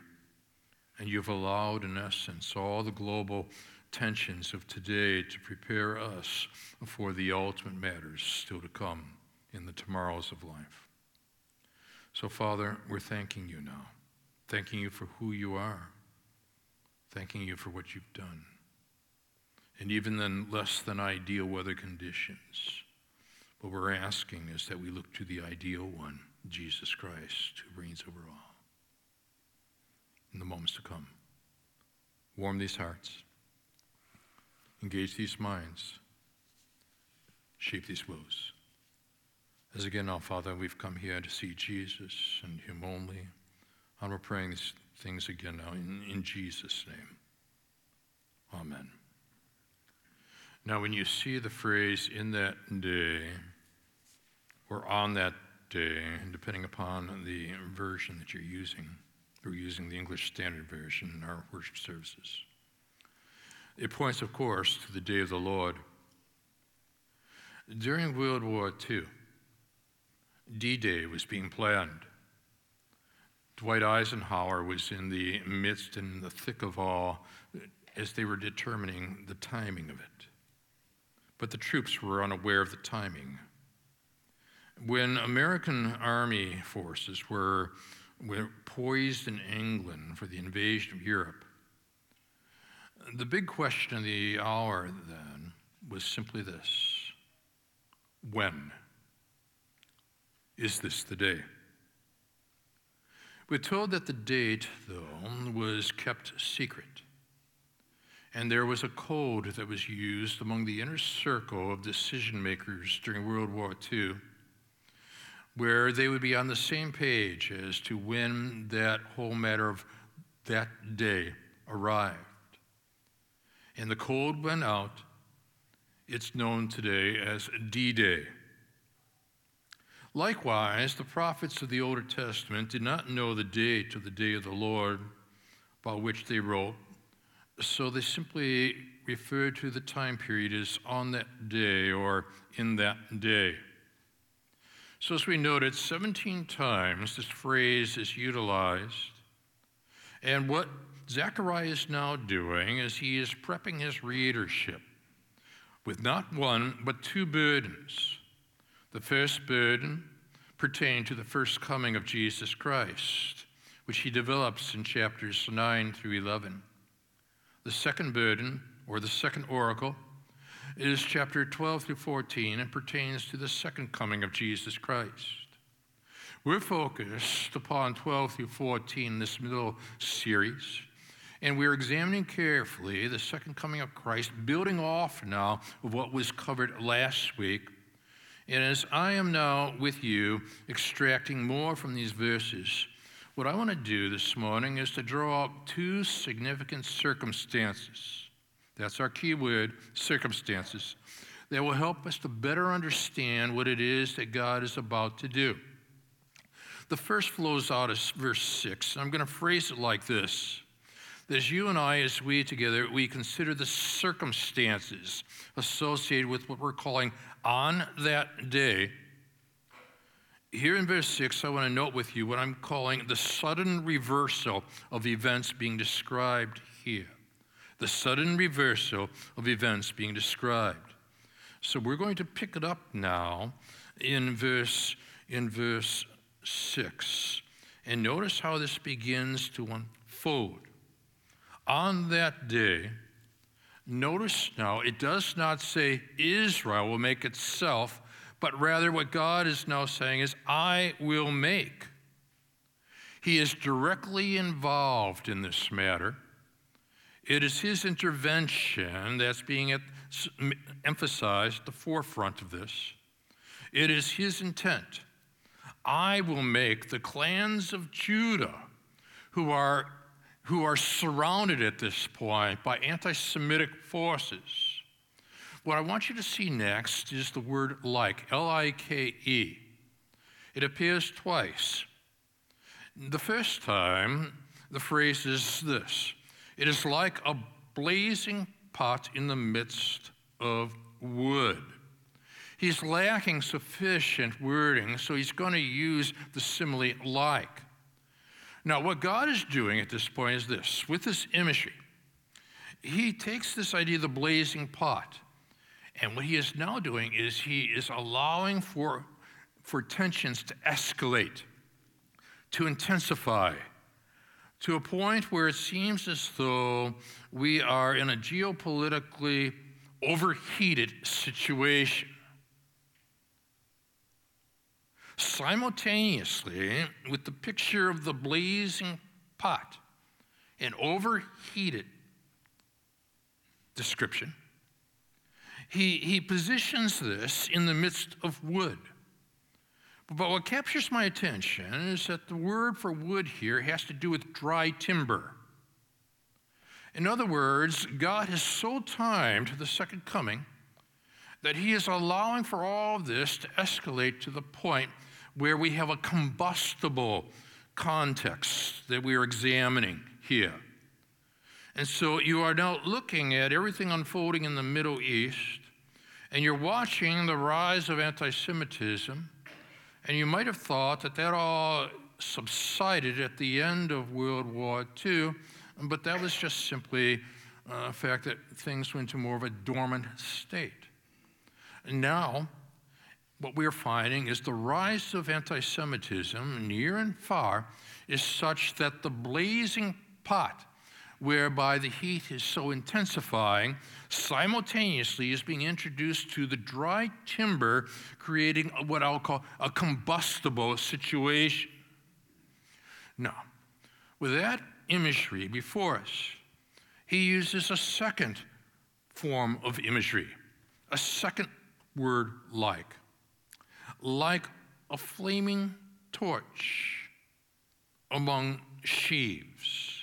and 0.98 1.08
you've 1.08 1.27
allowed, 1.27 1.84
in 1.84 2.00
essence, 2.00 2.55
all 2.55 2.81
the 2.81 2.89
global 2.89 3.46
tensions 3.91 4.55
of 4.55 4.65
today 4.65 5.22
to 5.22 5.39
prepare 5.41 6.00
us 6.00 6.48
for 6.84 7.13
the 7.13 7.31
ultimate 7.31 7.79
matters 7.79 8.24
still 8.24 8.60
to 8.62 8.70
come 8.70 9.05
in 9.53 9.67
the 9.67 9.74
tomorrows 9.74 10.31
of 10.31 10.43
life. 10.43 10.88
So, 12.13 12.27
Father, 12.27 12.77
we're 12.89 13.00
thanking 13.00 13.48
you 13.48 13.62
now 13.62 13.86
thanking 14.51 14.79
you 14.79 14.89
for 14.89 15.05
who 15.17 15.31
you 15.31 15.55
are, 15.55 15.88
thanking 17.12 17.41
you 17.41 17.55
for 17.55 17.70
what 17.70 17.96
you've 17.96 18.13
done. 18.13 18.43
And 19.79 19.89
even 19.89 20.20
in 20.20 20.51
less 20.51 20.81
than 20.81 21.00
ideal 21.00 21.46
weather 21.46 21.74
conditions, 21.74 22.84
what 23.62 23.72
we're 23.72 23.93
asking 23.93 24.50
is 24.53 24.67
that 24.67 24.81
we 24.81 24.89
look 24.89 25.13
to 25.13 25.24
the 25.24 25.39
ideal 25.41 25.86
one, 25.86 26.20
Jesus 26.50 26.93
Christ, 26.93 27.63
who 27.63 27.81
reigns 27.81 28.03
over 28.05 28.20
all. 28.29 28.55
In 30.34 30.39
the 30.39 30.46
moments 30.46 30.75
to 30.75 30.81
come, 30.81 31.08
warm 32.36 32.58
these 32.58 32.75
hearts, 32.75 33.24
engage 34.84 35.15
these 35.15 35.39
minds, 35.39 35.98
shape 37.58 37.88
these 37.88 38.05
wills. 38.05 38.51
As 39.77 39.86
again 39.86 40.10
our 40.10 40.20
Father, 40.20 40.53
we've 40.55 40.77
come 40.77 40.98
here 40.98 41.22
to 41.22 41.29
see 41.29 41.53
Jesus 41.55 42.41
and 42.43 42.60
Him 42.60 42.84
only. 42.84 43.27
And 44.01 44.12
we're 44.12 44.17
praying 44.17 44.50
these 44.50 44.74
things 44.98 45.29
again 45.29 45.58
now 45.58 45.74
in, 45.74 46.03
in 46.12 46.24
Jesus' 46.24 46.86
name. 46.88 47.17
Amen. 48.53 48.89
Now, 50.65 50.81
when 50.81 50.93
you 50.93 51.05
see 51.05 51.39
the 51.39 51.50
phrase 51.50 52.10
in 52.13 52.31
that 52.31 52.81
day, 52.81 53.22
or 54.70 54.86
on 54.88 55.13
that 55.15 55.34
day, 55.70 56.01
depending 56.31 56.63
upon 56.63 57.24
the 57.25 57.50
version 57.75 58.17
that 58.20 58.34
you're 58.34 58.43
using, 58.43 58.89
we're 59.43 59.53
using 59.53 59.89
the 59.89 59.98
English 59.98 60.27
Standard 60.27 60.67
Version 60.70 61.13
in 61.15 61.27
our 61.27 61.43
worship 61.51 61.77
services. 61.77 62.38
It 63.77 63.89
points, 63.89 64.22
of 64.22 64.34
course, 64.34 64.77
to 64.86 64.93
the 64.93 65.01
day 65.01 65.22
of 65.22 65.29
the 65.29 65.38
Lord. 65.38 65.77
During 67.77 68.15
World 68.15 68.43
War 68.43 68.72
II, 68.89 69.03
D 70.58 70.77
Day 70.77 71.05
was 71.05 71.25
being 71.25 71.50
planned. 71.50 72.01
Dwight 73.62 73.84
Eisenhower 73.84 74.63
was 74.63 74.89
in 74.89 75.10
the 75.10 75.39
midst 75.46 75.96
and 75.96 76.24
the 76.24 76.32
thick 76.32 76.63
of 76.63 76.80
all 76.80 77.27
as 77.96 78.12
they 78.12 78.25
were 78.25 78.36
determining 78.36 79.24
the 79.27 79.36
timing 79.36 79.91
of 79.91 80.00
it. 80.00 80.25
But 81.38 81.51
the 81.51 81.58
troops 81.58 82.01
were 82.01 82.24
unaware 82.24 82.62
of 82.62 82.72
the 82.72 82.77
timing. 82.77 83.38
When 84.84 85.15
American 85.18 85.94
Army 86.01 86.56
forces 86.63 87.30
were, 87.30 87.74
were 88.25 88.50
poised 88.65 89.27
in 89.27 89.39
England 89.56 90.18
for 90.18 90.25
the 90.25 90.39
invasion 90.39 90.98
of 90.98 91.03
Europe, 91.03 91.46
the 93.15 93.25
big 93.25 93.46
question 93.46 93.96
of 93.96 94.03
the 94.03 94.39
hour 94.39 94.89
then 95.08 95.53
was 95.88 96.03
simply 96.03 96.41
this 96.41 97.12
When? 98.32 98.72
Is 100.58 100.80
this 100.80 101.03
the 101.03 101.15
day? 101.15 101.41
We're 103.51 103.58
told 103.58 103.91
that 103.91 104.05
the 104.05 104.13
date, 104.13 104.70
though, 104.88 105.51
was 105.53 105.91
kept 105.91 106.31
secret. 106.39 107.01
And 108.34 108.50
there 108.50 108.65
was 108.65 108.84
a 108.86 108.88
code 108.88 109.55
that 109.55 109.67
was 109.67 109.89
used 109.89 110.41
among 110.41 110.63
the 110.63 110.79
inner 110.79 110.98
circle 110.98 111.70
of 111.74 111.81
decision 111.81 112.41
makers 112.41 113.01
during 113.03 113.27
World 113.27 113.53
War 113.53 113.74
II, 113.91 114.13
where 115.58 115.91
they 115.91 116.08
would 116.08 116.22
be 116.22 116.34
on 116.34 116.48
the 116.48 116.55
same 116.55 116.93
page 116.93 117.51
as 117.51 117.81
to 117.81 117.98
when 117.98 118.70
that 118.70 119.01
whole 119.17 119.36
matter 119.36 119.67
of 119.67 119.84
that 120.46 120.70
day 120.96 121.34
arrived. 121.67 122.17
And 123.75 123.91
the 123.91 123.98
code 123.98 124.41
went 124.41 124.63
out. 124.63 125.01
It's 126.08 126.34
known 126.34 126.70
today 126.70 127.20
as 127.20 127.50
D 127.70 127.91
Day. 127.91 128.27
Likewise, 130.13 130.96
the 130.96 131.06
prophets 131.06 131.62
of 131.62 131.70
the 131.70 131.80
Older 131.80 132.01
Testament 132.01 132.70
did 132.70 132.82
not 132.82 133.10
know 133.10 133.34
the 133.34 133.46
date 133.46 133.96
of 133.96 134.03
the 134.03 134.12
day 134.12 134.34
of 134.34 134.44
the 134.44 134.51
Lord 134.51 135.00
by 135.84 135.94
which 135.94 136.25
they 136.25 136.39
wrote, 136.39 136.75
so 137.62 137.89
they 137.89 138.01
simply 138.01 138.75
referred 139.08 139.56
to 139.56 139.72
the 139.72 139.80
time 139.80 140.18
period 140.18 140.53
as 140.53 140.80
on 140.86 141.12
that 141.12 141.48
day 141.48 141.91
or 141.91 142.25
in 142.56 142.75
that 142.75 143.22
day. 143.22 143.56
So, 145.00 145.15
as 145.15 145.25
we 145.25 145.38
noted, 145.38 145.74
17 145.74 146.46
times 146.46 147.15
this 147.15 147.25
phrase 147.25 147.98
is 147.98 148.18
utilized. 148.18 149.12
And 150.22 150.48
what 150.48 150.68
Zechariah 151.10 151.68
is 151.68 151.89
now 151.89 152.18
doing 152.18 152.80
is 152.80 152.98
he 152.98 153.18
is 153.18 153.34
prepping 153.34 153.80
his 153.80 154.03
readership 154.03 154.82
with 155.86 156.03
not 156.03 156.32
one, 156.36 156.77
but 156.84 157.01
two 157.01 157.25
burdens 157.25 158.20
the 158.93 159.00
first 159.00 159.45
burden 159.48 160.03
pertained 160.57 161.07
to 161.07 161.15
the 161.15 161.24
first 161.24 161.62
coming 161.62 161.95
of 161.95 162.05
Jesus 162.05 162.53
Christ, 162.53 163.45
which 163.86 164.00
he 164.00 164.10
develops 164.10 164.74
in 164.74 164.83
chapters 164.83 165.48
9 165.50 165.93
through 165.93 166.19
11. 166.19 166.62
The 167.63 167.71
second 167.71 168.13
burden, 168.13 168.62
or 168.88 169.00
the 169.00 169.07
second 169.07 169.45
oracle, 169.50 169.95
is 170.77 171.01
chapter 171.01 171.45
12 171.45 171.83
through 171.86 171.95
14 171.95 172.60
and 172.60 172.71
pertains 172.71 173.25
to 173.27 173.38
the 173.38 173.48
second 173.48 173.91
coming 173.91 174.24
of 174.24 174.33
Jesus 174.33 174.77
Christ. 174.77 175.48
We're 176.43 176.60
focused 176.60 177.55
upon 177.55 177.93
12 177.93 178.33
through 178.33 178.48
14 178.48 179.19
this 179.19 179.39
middle 179.39 179.77
series, 180.00 180.81
and 181.41 181.57
we're 181.57 181.74
examining 181.74 182.25
carefully 182.25 183.07
the 183.07 183.19
second 183.19 183.55
coming 183.55 183.79
of 183.79 183.95
Christ, 183.95 184.31
building 184.45 184.79
off 184.79 185.24
now 185.25 185.62
of 185.83 185.93
what 185.93 186.12
was 186.12 186.31
covered 186.31 186.81
last 186.81 187.38
week 187.38 187.62
and 188.51 188.65
as 188.65 188.86
I 188.91 189.13
am 189.13 189.31
now 189.31 189.74
with 189.79 190.03
you, 190.03 190.41
extracting 190.67 191.41
more 191.41 191.74
from 191.74 191.96
these 191.96 192.12
verses, 192.12 192.86
what 193.36 193.48
I 193.48 193.55
want 193.55 193.70
to 193.70 193.77
do 193.77 194.10
this 194.10 194.36
morning 194.36 194.77
is 194.77 194.91
to 194.91 195.01
draw 195.01 195.46
up 195.46 195.65
two 195.65 196.03
significant 196.03 196.84
circumstances. 196.84 198.29
That's 198.75 199.00
our 199.00 199.08
key 199.08 199.36
word, 199.36 199.72
circumstances, 199.93 200.98
that 201.50 201.63
will 201.63 201.72
help 201.72 202.05
us 202.05 202.17
to 202.20 202.27
better 202.27 202.74
understand 202.74 203.55
what 203.55 203.70
it 203.70 203.79
is 203.79 204.17
that 204.17 204.34
God 204.34 204.63
is 204.63 204.75
about 204.75 205.17
to 205.20 205.29
do. 205.29 205.55
The 206.89 206.98
first 206.98 207.29
flows 207.29 207.72
out 207.72 207.89
of 207.89 207.98
verse 208.17 208.41
6. 208.41 208.98
I'm 208.98 209.10
going 209.12 209.25
to 209.25 209.31
phrase 209.31 209.72
it 209.72 209.77
like 209.77 210.05
this 210.05 210.62
as 211.36 211.50
you 211.50 211.70
and 211.70 211.77
I, 211.77 212.01
as 212.01 212.22
we 212.22 212.43
together, 212.43 212.88
we 212.91 213.08
consider 213.08 213.53
the 213.53 213.65
circumstances 213.65 215.24
associated 215.55 216.27
with 216.27 216.48
what 216.50 216.60
we're 216.60 216.74
calling 216.74 217.12
on 217.43 217.88
that 218.00 218.50
day. 218.50 218.91
Here 220.51 220.75
in 220.75 220.86
verse 220.86 221.07
6, 221.07 221.45
I 221.45 221.50
want 221.50 221.65
to 221.67 221.74
note 221.74 221.93
with 221.93 222.15
you 222.15 222.27
what 222.27 222.38
I'm 222.38 222.55
calling 222.55 223.07
the 223.07 223.15
sudden 223.15 223.86
reversal 223.86 224.63
of 224.91 225.07
events 225.07 225.53
being 225.53 225.77
described 225.77 226.62
here. 226.83 227.07
the 227.81 227.88
sudden 227.88 228.38
reversal 228.38 229.10
of 229.36 229.48
events 229.48 229.91
being 229.91 230.13
described. 230.13 230.93
So 231.62 231.79
we're 231.79 231.95
going 231.95 232.15
to 232.15 232.25
pick 232.25 232.55
it 232.55 232.63
up 232.63 232.79
now 232.93 233.53
in 234.00 234.36
verse, 234.36 234.95
in 235.27 235.50
verse 235.50 236.05
6. 236.43 237.41
And 237.88 238.03
notice 238.03 238.39
how 238.39 238.60
this 238.60 238.77
begins 238.77 239.50
to 239.50 239.67
unfold. 239.67 240.60
On 241.65 242.10
that 242.10 242.48
day, 242.48 242.91
notice 243.91 244.51
now, 244.57 244.79
it 244.79 244.98
does 244.98 245.36
not 245.38 245.62
say 245.62 246.01
Israel 246.17 246.88
will 246.88 247.00
make 247.00 247.25
itself, 247.25 248.01
but 248.39 248.60
rather 248.60 248.91
what 248.91 249.12
God 249.12 249.45
is 249.45 249.67
now 249.67 249.86
saying 249.86 250.21
is, 250.21 250.36
I 250.48 250.93
will 251.00 251.31
make. 251.31 251.88
He 253.21 253.38
is 253.38 253.53
directly 253.53 254.38
involved 254.38 255.29
in 255.29 255.41
this 255.43 255.71
matter. 255.71 256.15
It 257.24 257.43
is 257.43 257.60
his 257.60 257.86
intervention 257.86 259.17
that's 259.19 259.43
being 259.43 259.77
emphasized 260.83 261.60
at 261.60 261.65
the 261.65 261.71
forefront 261.71 262.41
of 262.41 262.50
this. 262.50 262.93
It 263.71 263.91
is 263.91 264.12
his 264.12 264.41
intent. 264.41 265.01
I 265.86 266.21
will 266.21 266.41
make 266.41 266.89
the 266.89 267.00
clans 267.00 267.74
of 267.74 267.91
Judah, 267.91 268.55
who 269.31 269.51
are, 269.51 269.86
who 270.43 270.63
are 270.63 270.75
surrounded 270.75 271.62
at 271.62 271.79
this 271.79 272.07
point 272.07 272.63
by 272.63 272.77
anti 272.77 273.13
Semitic 273.13 273.69
forces. 273.88 274.41
What 275.63 275.77
I 275.77 275.81
want 275.81 276.10
you 276.10 276.15
to 276.15 276.24
see 276.24 276.50
next 276.50 277.12
is 277.13 277.29
the 277.31 277.39
word 277.39 277.77
like, 277.83 278.25
L 278.31 278.50
I 278.50 278.71
K 278.71 279.13
E. 279.25 279.60
It 280.55 280.63
appears 280.63 281.12
twice. 281.12 281.86
The 283.10 283.19
first 283.19 283.63
time, 283.63 284.33
the 284.71 284.79
phrase 284.79 285.25
is 285.25 285.62
this 285.62 286.13
it 286.57 286.67
is 286.67 286.86
like 286.86 287.19
a 287.25 287.36
blazing 287.75 288.48
pot 288.74 289.10
in 289.15 289.27
the 289.27 289.36
midst 289.36 290.12
of 290.39 290.74
wood. 291.01 291.63
He's 292.57 292.83
lacking 292.83 293.41
sufficient 293.41 294.39
wording, 294.39 294.98
so 294.98 295.15
he's 295.15 295.31
going 295.31 295.53
to 295.53 295.60
use 295.60 296.13
the 296.33 296.39
simile 296.39 296.93
like. 297.03 297.61
Now, 298.63 298.82
what 298.82 299.00
God 299.00 299.27
is 299.27 299.44
doing 299.46 299.80
at 299.80 299.89
this 299.89 300.08
point 300.08 300.36
is 300.36 300.48
this 300.48 300.88
with 300.88 301.03
this 301.03 301.27
imagery, 301.34 301.74
he 302.84 303.13
takes 303.13 303.56
this 303.56 303.74
idea 303.74 303.96
of 303.96 304.01
the 304.01 304.08
blazing 304.08 304.68
pot, 304.68 305.20
and 306.01 306.15
what 306.15 306.25
he 306.25 306.36
is 306.36 306.56
now 306.56 306.80
doing 306.80 307.13
is 307.13 307.39
he 307.39 307.62
is 307.63 307.89
allowing 307.89 308.62
for, 308.62 309.06
for 309.62 309.82
tensions 309.82 310.44
to 310.44 310.56
escalate, 310.68 311.44
to 312.51 312.68
intensify, 312.68 313.56
to 314.62 314.75
a 314.75 314.80
point 314.80 315.32
where 315.32 315.48
it 315.48 315.56
seems 315.56 316.08
as 316.08 316.30
though 316.38 316.94
we 317.32 317.62
are 317.62 317.96
in 317.96 318.12
a 318.12 318.15
geopolitically 318.15 319.53
overheated 320.03 320.94
situation. 321.03 322.08
Simultaneously, 325.21 326.85
with 327.09 327.25
the 327.25 327.31
picture 327.31 327.89
of 327.89 328.03
the 328.03 328.13
blazing 328.13 328.99
pot, 329.37 329.77
an 330.59 330.73
overheated 330.81 331.85
description, 333.75 334.33
he, 335.69 335.97
he 335.97 336.19
positions 336.19 336.99
this 336.99 337.47
in 337.53 337.67
the 337.67 337.73
midst 337.73 338.15
of 338.23 338.43
wood. 338.43 338.79
But 340.11 340.29
what 340.29 340.43
captures 340.43 340.91
my 340.91 341.05
attention 341.05 341.73
is 341.73 342.07
that 342.07 342.27
the 342.27 342.35
word 342.35 342.77
for 342.77 342.91
wood 342.91 343.27
here 343.27 343.61
has 343.61 343.83
to 343.85 343.93
do 343.93 344.09
with 344.09 344.33
dry 344.33 344.71
timber. 344.71 345.35
In 346.95 347.07
other 347.07 347.25
words, 347.25 347.85
God 347.85 348.27
has 348.29 348.41
so 348.41 348.79
timed 348.79 349.53
the 349.59 349.67
second 349.67 350.03
coming 350.05 350.45
that 351.43 351.55
He 351.55 351.73
is 351.73 351.87
allowing 351.87 352.43
for 352.43 352.63
all 352.63 352.97
of 352.97 353.05
this 353.05 353.37
to 353.37 353.47
escalate 353.49 354.19
to 354.21 354.31
the 354.31 354.41
point 354.41 354.89
where 355.36 355.58
we 355.58 355.72
have 355.72 355.89
a 355.89 355.98
combustible 355.98 357.26
context 357.76 358.88
that 358.89 359.04
we 359.04 359.15
are 359.15 359.24
examining 359.24 360.02
here. 360.28 360.54
And 361.76 361.88
so 361.88 362.20
you 362.20 362.41
are 362.41 362.54
now 362.54 362.80
looking 362.86 363.34
at 363.34 363.54
everything 363.54 363.91
unfolding 363.91 364.44
in 364.44 364.56
the 364.56 364.63
Middle 364.63 365.02
East, 365.02 365.38
and 366.32 366.44
you're 366.44 366.54
watching 366.54 367.26
the 367.26 367.38
rise 367.38 367.89
of 367.89 368.00
anti 368.00 368.30
Semitism, 368.30 369.30
and 370.06 370.17
you 370.17 370.26
might 370.26 370.48
have 370.48 370.58
thought 370.58 371.02
that 371.02 371.15
that 371.15 371.34
all 371.34 371.88
subsided 372.20 373.20
at 373.20 373.38
the 373.38 373.62
end 373.62 373.91
of 373.91 374.13
World 374.13 374.52
War 374.54 374.86
II, 375.04 375.34
but 375.84 376.04
that 376.04 376.22
was 376.22 376.36
just 376.36 376.67
simply 376.67 377.22
uh, 377.70 377.88
a 377.89 377.94
fact 377.94 378.26
that 378.26 378.38
things 378.56 378.94
went 378.94 379.10
to 379.10 379.17
more 379.17 379.36
of 379.36 379.44
a 379.44 379.50
dormant 379.50 380.06
state. 380.17 380.72
Now, 381.89 382.48
what 383.41 383.56
we're 383.56 383.71
finding 383.71 384.27
is 384.27 384.39
the 384.39 384.54
rise 384.54 385.13
of 385.13 385.30
anti 385.30 385.60
Semitism 385.60 386.67
near 386.67 386.97
and 386.97 387.17
far 387.17 387.67
is 388.08 388.21
such 388.21 388.75
that 388.75 389.01
the 389.01 389.10
blazing 389.10 389.95
pot, 390.23 390.63
whereby 391.19 391.77
the 391.80 391.89
heat 391.89 392.32
is 392.32 392.43
so 392.43 392.71
intensifying, 392.71 393.75
simultaneously 394.10 395.32
is 395.32 395.41
being 395.41 395.63
introduced 395.63 396.32
to 396.32 396.45
the 396.45 396.58
dry 396.58 397.10
timber, 397.25 397.88
creating 398.19 398.69
what 398.88 399.01
I'll 399.01 399.19
call 399.19 399.43
a 399.60 399.69
combustible 399.69 400.77
situation. 400.77 401.69
Now, 403.17 403.43
with 404.19 404.34
that 404.34 404.62
imagery 404.89 405.47
before 405.47 405.97
us, 405.97 406.30
he 407.08 407.23
uses 407.23 407.71
a 407.71 407.77
second 407.77 408.39
form 409.15 409.60
of 409.63 409.80
imagery, 409.80 410.27
a 410.91 410.97
second 410.97 411.49
word 411.95 412.32
like 412.51 412.95
like 414.01 414.47
a 414.89 414.97
flaming 414.97 415.75
torch 416.11 417.09
among 418.11 418.61
sheaves. 418.83 419.97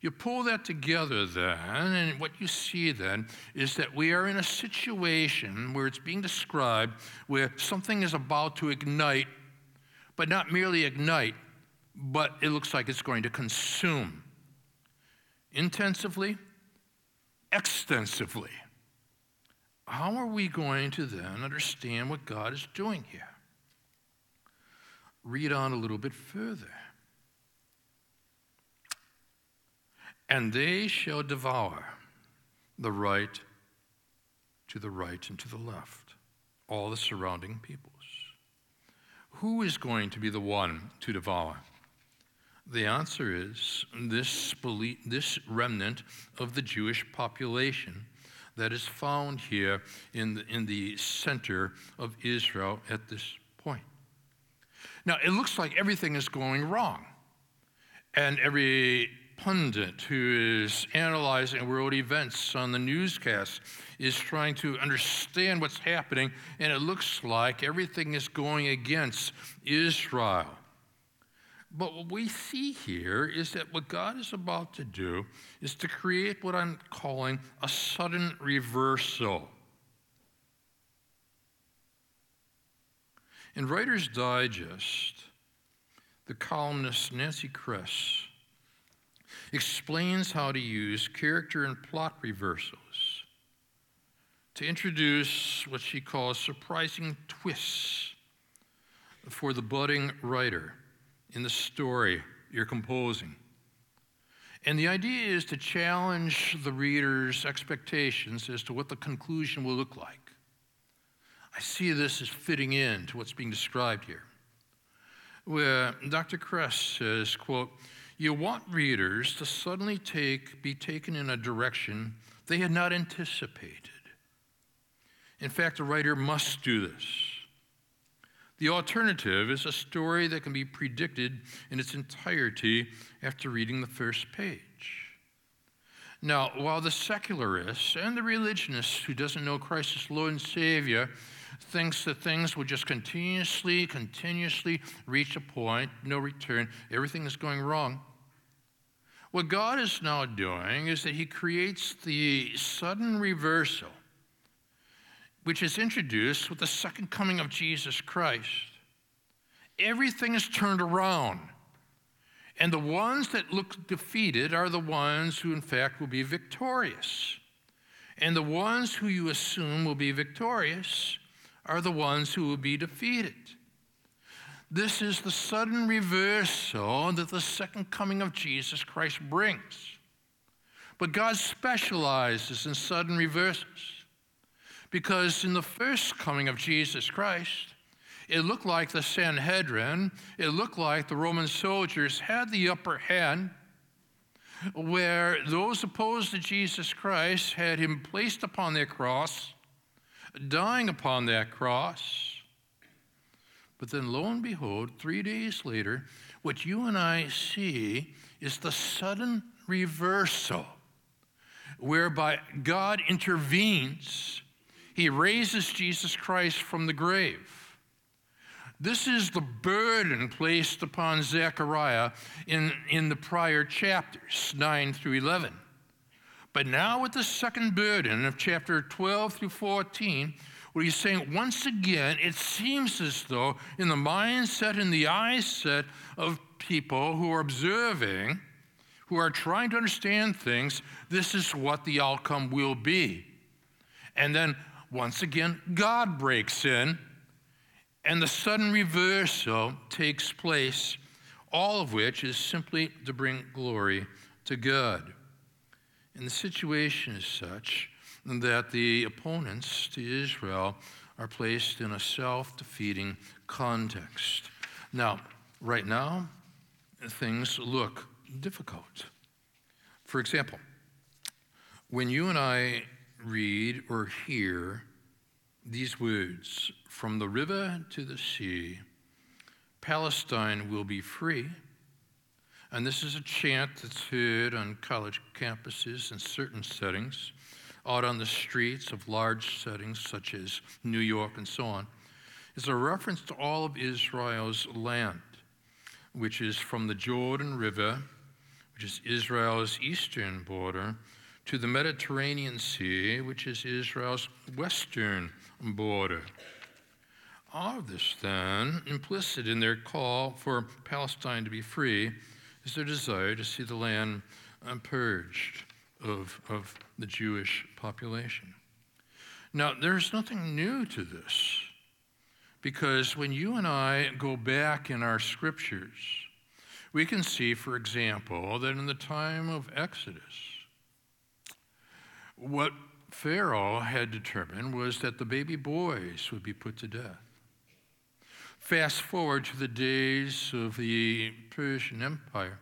You 0.00 0.12
pull 0.12 0.44
that 0.44 0.64
together 0.64 1.26
then, 1.26 1.86
and 1.92 2.20
what 2.20 2.30
you 2.40 2.46
see 2.46 2.92
then 2.92 3.26
is 3.54 3.74
that 3.74 3.92
we 3.94 4.12
are 4.12 4.28
in 4.28 4.36
a 4.36 4.42
situation 4.42 5.74
where 5.74 5.88
it's 5.88 5.98
being 5.98 6.20
described 6.20 6.94
where 7.26 7.52
something 7.56 8.02
is 8.02 8.14
about 8.14 8.54
to 8.56 8.70
ignite, 8.70 9.26
but 10.14 10.28
not 10.28 10.52
merely 10.52 10.84
ignite, 10.84 11.34
but 11.96 12.36
it 12.42 12.50
looks 12.50 12.72
like 12.72 12.88
it's 12.88 13.02
going 13.02 13.24
to 13.24 13.30
consume 13.30 14.22
intensively, 15.50 16.38
extensively. 17.52 18.50
How 19.88 20.16
are 20.16 20.26
we 20.26 20.48
going 20.48 20.90
to 20.92 21.06
then 21.06 21.42
understand 21.42 22.10
what 22.10 22.26
God 22.26 22.52
is 22.52 22.68
doing 22.74 23.04
here? 23.10 23.28
Read 25.24 25.50
on 25.50 25.72
a 25.72 25.76
little 25.76 25.96
bit 25.96 26.12
further. 26.12 26.70
And 30.28 30.52
they 30.52 30.88
shall 30.88 31.22
devour 31.22 31.94
the 32.78 32.92
right 32.92 33.40
to 34.68 34.78
the 34.78 34.90
right 34.90 35.28
and 35.30 35.38
to 35.38 35.48
the 35.48 35.56
left, 35.56 36.14
all 36.68 36.90
the 36.90 36.96
surrounding 36.96 37.58
peoples. 37.62 37.94
Who 39.30 39.62
is 39.62 39.78
going 39.78 40.10
to 40.10 40.20
be 40.20 40.28
the 40.28 40.40
one 40.40 40.90
to 41.00 41.14
devour? 41.14 41.56
The 42.70 42.84
answer 42.84 43.34
is 43.34 43.86
this, 43.98 44.54
this 45.06 45.38
remnant 45.48 46.02
of 46.38 46.54
the 46.54 46.60
Jewish 46.60 47.10
population 47.12 48.04
that 48.58 48.72
is 48.72 48.82
found 48.82 49.40
here 49.40 49.82
in 50.12 50.34
the, 50.34 50.44
in 50.48 50.66
the 50.66 50.96
center 50.96 51.72
of 51.98 52.16
Israel 52.22 52.80
at 52.90 53.08
this 53.08 53.34
point. 53.56 53.82
Now, 55.06 55.16
it 55.24 55.30
looks 55.30 55.58
like 55.58 55.76
everything 55.78 56.14
is 56.16 56.28
going 56.28 56.68
wrong. 56.68 57.06
And 58.14 58.38
every 58.40 59.10
pundit 59.38 60.02
who 60.02 60.64
is 60.64 60.86
analyzing 60.94 61.68
world 61.68 61.94
events 61.94 62.54
on 62.54 62.72
the 62.72 62.78
newscast 62.78 63.60
is 63.98 64.16
trying 64.16 64.54
to 64.56 64.78
understand 64.80 65.60
what's 65.60 65.78
happening, 65.78 66.32
and 66.58 66.72
it 66.72 66.80
looks 66.80 67.22
like 67.22 67.62
everything 67.62 68.14
is 68.14 68.28
going 68.28 68.68
against 68.68 69.32
Israel. 69.64 70.46
But 71.78 71.94
what 71.94 72.10
we 72.10 72.28
see 72.28 72.72
here 72.72 73.24
is 73.24 73.52
that 73.52 73.72
what 73.72 73.86
God 73.86 74.18
is 74.18 74.32
about 74.32 74.74
to 74.74 74.84
do 74.84 75.24
is 75.60 75.76
to 75.76 75.86
create 75.86 76.42
what 76.42 76.56
I'm 76.56 76.80
calling 76.90 77.38
a 77.62 77.68
sudden 77.68 78.36
reversal. 78.40 79.48
In 83.54 83.68
Writer's 83.68 84.08
Digest, 84.08 85.22
the 86.26 86.34
columnist 86.34 87.12
Nancy 87.12 87.46
Kress 87.46 88.22
explains 89.52 90.32
how 90.32 90.50
to 90.50 90.58
use 90.58 91.06
character 91.06 91.64
and 91.64 91.80
plot 91.80 92.16
reversals 92.22 93.22
to 94.56 94.66
introduce 94.66 95.64
what 95.68 95.80
she 95.80 96.00
calls 96.00 96.40
surprising 96.40 97.16
twists 97.28 98.14
for 99.28 99.52
the 99.52 99.62
budding 99.62 100.10
writer 100.22 100.74
in 101.38 101.44
the 101.44 101.48
story 101.48 102.20
you're 102.50 102.66
composing. 102.66 103.36
And 104.66 104.76
the 104.76 104.88
idea 104.88 105.28
is 105.28 105.44
to 105.44 105.56
challenge 105.56 106.56
the 106.64 106.72
reader's 106.72 107.44
expectations 107.44 108.50
as 108.50 108.64
to 108.64 108.72
what 108.72 108.88
the 108.88 108.96
conclusion 108.96 109.62
will 109.62 109.74
look 109.74 109.96
like. 109.96 110.32
I 111.56 111.60
see 111.60 111.92
this 111.92 112.20
as 112.20 112.28
fitting 112.28 112.72
in 112.72 113.06
to 113.06 113.16
what's 113.16 113.32
being 113.32 113.50
described 113.50 114.04
here. 114.04 114.24
Where 115.44 115.94
Dr. 116.08 116.38
Kress 116.38 116.74
says, 116.74 117.36
quote, 117.36 117.70
you 118.16 118.34
want 118.34 118.64
readers 118.68 119.36
to 119.36 119.46
suddenly 119.46 119.96
take, 119.96 120.60
be 120.60 120.74
taken 120.74 121.14
in 121.14 121.30
a 121.30 121.36
direction 121.36 122.16
they 122.48 122.58
had 122.58 122.72
not 122.72 122.92
anticipated. 122.92 123.90
In 125.38 125.50
fact, 125.50 125.76
the 125.76 125.84
writer 125.84 126.16
must 126.16 126.62
do 126.62 126.88
this. 126.88 127.04
The 128.58 128.68
alternative 128.68 129.50
is 129.50 129.66
a 129.66 129.72
story 129.72 130.26
that 130.28 130.42
can 130.42 130.52
be 130.52 130.64
predicted 130.64 131.40
in 131.70 131.78
its 131.78 131.94
entirety 131.94 132.88
after 133.22 133.50
reading 133.50 133.80
the 133.80 133.86
first 133.86 134.32
page. 134.32 134.60
Now, 136.20 136.50
while 136.56 136.80
the 136.80 136.90
secularist 136.90 137.94
and 137.94 138.16
the 138.16 138.22
religionist 138.22 139.04
who 139.04 139.14
doesn't 139.14 139.44
know 139.44 139.58
Christ 139.58 139.96
as 139.96 140.10
Lord 140.10 140.32
and 140.32 140.40
Savior 140.40 141.08
thinks 141.60 142.04
that 142.04 142.20
things 142.20 142.56
will 142.56 142.64
just 142.64 142.86
continuously, 142.86 143.86
continuously 143.86 144.80
reach 145.06 145.36
a 145.36 145.40
point, 145.40 145.90
no 146.04 146.18
return, 146.18 146.68
everything 146.90 147.24
is 147.24 147.36
going 147.36 147.60
wrong, 147.60 148.00
what 149.30 149.48
God 149.48 149.78
is 149.78 150.00
now 150.02 150.24
doing 150.24 150.88
is 150.88 151.02
that 151.02 151.14
He 151.14 151.26
creates 151.26 151.94
the 151.94 152.56
sudden 152.56 153.18
reversal, 153.18 153.88
which 155.48 155.62
is 155.62 155.78
introduced 155.78 156.50
with 156.50 156.58
the 156.58 156.66
second 156.66 157.10
coming 157.10 157.40
of 157.40 157.48
Jesus 157.48 158.02
Christ. 158.02 158.50
Everything 159.78 160.34
is 160.34 160.46
turned 160.46 160.82
around. 160.82 161.40
And 162.60 162.70
the 162.70 162.78
ones 162.78 163.28
that 163.28 163.50
look 163.50 163.86
defeated 163.86 164.52
are 164.52 164.68
the 164.68 164.78
ones 164.78 165.38
who, 165.38 165.54
in 165.54 165.62
fact, 165.62 166.00
will 166.00 166.06
be 166.06 166.22
victorious. 166.22 167.38
And 168.18 168.36
the 168.36 168.42
ones 168.42 168.94
who 168.94 169.08
you 169.08 169.30
assume 169.30 169.86
will 169.86 169.94
be 169.94 170.12
victorious 170.12 171.18
are 171.64 171.80
the 171.80 171.92
ones 171.92 172.34
who 172.34 172.46
will 172.46 172.58
be 172.58 172.76
defeated. 172.76 173.32
This 174.70 175.00
is 175.00 175.22
the 175.22 175.30
sudden 175.30 175.88
reversal 175.88 177.10
that 177.12 177.30
the 177.30 177.40
second 177.40 177.90
coming 177.90 178.20
of 178.20 178.34
Jesus 178.34 178.84
Christ 178.84 179.18
brings. 179.30 179.96
But 180.98 181.12
God 181.12 181.38
specializes 181.38 182.66
in 182.66 182.74
sudden 182.74 183.16
reversals 183.16 183.97
because 184.90 185.44
in 185.44 185.54
the 185.54 185.62
first 185.62 186.18
coming 186.18 186.48
of 186.48 186.56
Jesus 186.56 187.10
Christ, 187.10 187.74
it 188.28 188.40
looked 188.40 188.66
like 188.66 188.90
the 188.90 189.02
Sanhedrin, 189.02 190.12
it 190.38 190.48
looked 190.48 190.78
like 190.78 191.08
the 191.08 191.16
Roman 191.16 191.48
soldiers 191.48 192.20
had 192.20 192.50
the 192.50 192.68
upper 192.68 192.98
hand, 192.98 193.50
where 194.74 195.38
those 195.46 195.82
opposed 195.84 196.32
to 196.32 196.38
Jesus 196.38 196.92
Christ 196.92 197.54
had 197.54 197.78
him 197.78 198.00
placed 198.00 198.42
upon 198.42 198.74
their 198.74 198.86
cross, 198.86 199.52
dying 200.48 200.88
upon 200.88 201.26
that 201.26 201.50
cross 201.50 202.38
but 203.78 203.90
then, 203.90 204.10
lo 204.10 204.26
and 204.26 204.42
behold, 204.42 204.90
three 204.98 205.22
days 205.22 205.64
later, 205.64 206.04
what 206.42 206.66
you 206.66 206.86
and 206.86 206.98
I 206.98 207.28
see 207.28 208.14
is 208.40 208.58
the 208.58 208.72
sudden 208.72 209.44
reversal 209.68 210.66
whereby 211.78 212.40
God 212.64 213.00
intervenes. 213.08 214.42
He 214.98 215.08
raises 215.08 215.68
Jesus 215.68 216.16
Christ 216.16 216.60
from 216.60 216.86
the 216.86 216.92
grave. 216.92 217.78
This 218.80 219.06
is 219.06 219.30
the 219.30 219.40
burden 219.40 220.28
placed 220.28 220.82
upon 220.82 221.22
Zechariah 221.22 222.10
in, 222.48 222.72
in 222.90 223.08
the 223.08 223.14
prior 223.14 223.62
chapters, 223.62 224.52
9 224.56 224.92
through 224.92 225.12
11. 225.12 225.52
But 226.52 226.66
now, 226.66 227.00
with 227.00 227.12
the 227.12 227.22
second 227.22 227.76
burden 227.76 228.24
of 228.24 228.36
chapter 228.36 228.82
12 228.82 229.34
through 229.34 229.50
14, 229.50 230.34
where 230.72 230.84
he's 230.84 230.96
saying, 230.96 231.32
once 231.32 231.64
again, 231.64 232.16
it 232.20 232.34
seems 232.34 233.00
as 233.00 233.22
though 233.28 233.54
in 233.78 233.86
the 233.86 233.94
mindset 233.94 234.80
and 234.80 234.92
the 234.92 235.06
eyeset 235.06 235.84
of 236.16 236.40
people 236.58 237.14
who 237.14 237.30
are 237.30 237.38
observing, 237.38 238.40
who 239.06 239.14
are 239.14 239.30
trying 239.30 239.70
to 239.70 239.76
understand 239.76 240.34
things, 240.34 240.82
this 241.08 241.36
is 241.36 241.54
what 241.54 241.84
the 241.84 242.00
outcome 242.00 242.50
will 242.50 242.74
be. 242.74 243.24
And 244.16 244.34
then 244.34 244.56
once 244.90 245.22
again, 245.22 245.60
God 245.74 246.18
breaks 246.18 246.64
in, 246.64 246.98
and 248.04 248.22
the 248.22 248.26
sudden 248.26 248.72
reversal 248.72 249.74
takes 249.90 250.32
place, 250.32 250.96
all 251.52 251.80
of 251.80 251.92
which 251.92 252.24
is 252.24 252.36
simply 252.36 252.90
to 253.04 253.12
bring 253.12 253.44
glory 253.52 254.06
to 254.46 254.56
God. 254.56 255.12
And 256.14 256.26
the 256.26 256.30
situation 256.30 257.16
is 257.16 257.26
such 257.26 257.90
that 258.24 258.70
the 258.70 259.04
opponents 259.04 259.88
to 259.88 260.22
Israel 260.22 260.76
are 261.18 261.28
placed 261.28 261.80
in 261.80 261.92
a 261.92 262.00
self 262.00 262.56
defeating 262.56 263.16
context. 263.46 264.50
Now, 264.92 265.20
right 265.60 265.86
now, 265.86 266.28
things 267.08 267.58
look 267.58 268.06
difficult. 268.40 269.06
For 270.04 270.20
example, 270.20 270.58
when 271.90 272.08
you 272.08 272.28
and 272.28 272.38
I 272.38 272.82
read 273.28 273.82
or 273.88 274.08
hear 274.26 274.82
these 275.64 276.00
words 276.00 276.72
from 276.88 277.18
the 277.18 277.28
river 277.28 277.84
to 277.90 278.04
the 278.04 278.16
sea, 278.16 278.78
Palestine 279.80 280.70
will 280.70 280.84
be 280.84 281.00
free. 281.00 281.48
And 282.72 282.86
this 282.86 283.02
is 283.02 283.16
a 283.16 283.22
chant 283.22 283.70
that's 283.82 284.02
heard 284.04 284.54
on 284.54 284.78
college 284.80 285.20
campuses 285.34 286.12
in 286.12 286.18
certain 286.18 286.62
settings 286.62 287.32
out 287.86 288.04
on 288.04 288.18
the 288.18 288.26
streets 288.26 288.92
of 288.92 289.08
large 289.08 289.62
settings 289.62 289.98
such 289.98 290.34
as 290.34 290.60
New 290.84 290.98
York 290.98 291.32
and 291.36 291.48
so 291.48 291.64
on, 291.64 291.86
is 292.56 292.68
a 292.68 292.74
reference 292.74 293.22
to 293.22 293.34
all 293.34 293.64
of 293.64 293.78
Israel's 293.78 294.66
land, 294.74 295.20
which 296.12 296.40
is 296.40 296.58
from 296.58 296.86
the 296.86 296.94
Jordan 296.94 297.56
River, 297.56 298.02
which 298.74 298.84
is 298.84 299.00
Israel's 299.06 299.78
eastern 299.80 300.42
border, 300.42 300.94
to 301.48 301.56
the 301.56 301.66
Mediterranean 301.66 302.58
Sea, 302.58 303.22
which 303.22 303.46
is 303.46 303.64
Israel's 303.64 304.28
western 304.54 305.32
border. 305.62 306.20
All 307.54 307.78
of 307.78 307.90
this, 307.90 308.16
then, 308.20 308.82
implicit 308.86 309.48
in 309.48 309.58
their 309.58 309.76
call 309.76 310.32
for 310.32 310.66
Palestine 310.84 311.44
to 311.44 311.50
be 311.50 311.62
free, 311.62 312.12
is 312.64 312.74
their 312.74 312.84
desire 312.84 313.34
to 313.34 313.44
see 313.44 313.62
the 313.62 313.74
land 313.74 314.20
uh, 314.66 314.74
purged 314.82 315.64
of, 316.04 316.38
of 316.50 316.74
the 316.98 317.06
Jewish 317.06 317.66
population. 317.76 318.52
Now, 319.54 319.72
there's 319.72 320.12
nothing 320.12 320.54
new 320.54 320.84
to 320.84 321.02
this 321.02 321.60
because 322.60 323.16
when 323.16 323.32
you 323.32 323.56
and 323.56 323.66
I 323.66 324.10
go 324.18 324.36
back 324.36 324.90
in 324.90 325.02
our 325.02 325.18
scriptures, 325.18 325.96
we 326.92 327.06
can 327.06 327.22
see, 327.22 327.54
for 327.54 327.74
example, 327.74 328.58
that 328.58 328.76
in 328.76 328.84
the 328.84 328.92
time 328.92 329.48
of 329.48 329.70
Exodus, 329.74 330.57
what 332.40 332.72
Pharaoh 333.10 333.80
had 333.80 334.10
determined 334.10 334.74
was 334.74 334.98
that 335.00 335.18
the 335.18 335.24
baby 335.24 335.56
boys 335.56 336.30
would 336.30 336.42
be 336.42 336.52
put 336.52 336.76
to 336.78 336.88
death. 336.88 337.18
Fast 338.58 339.02
forward 339.02 339.44
to 339.46 339.56
the 339.56 339.68
days 339.68 340.50
of 340.52 340.76
the 340.76 341.32
Persian 341.50 342.02
Empire, 342.02 342.58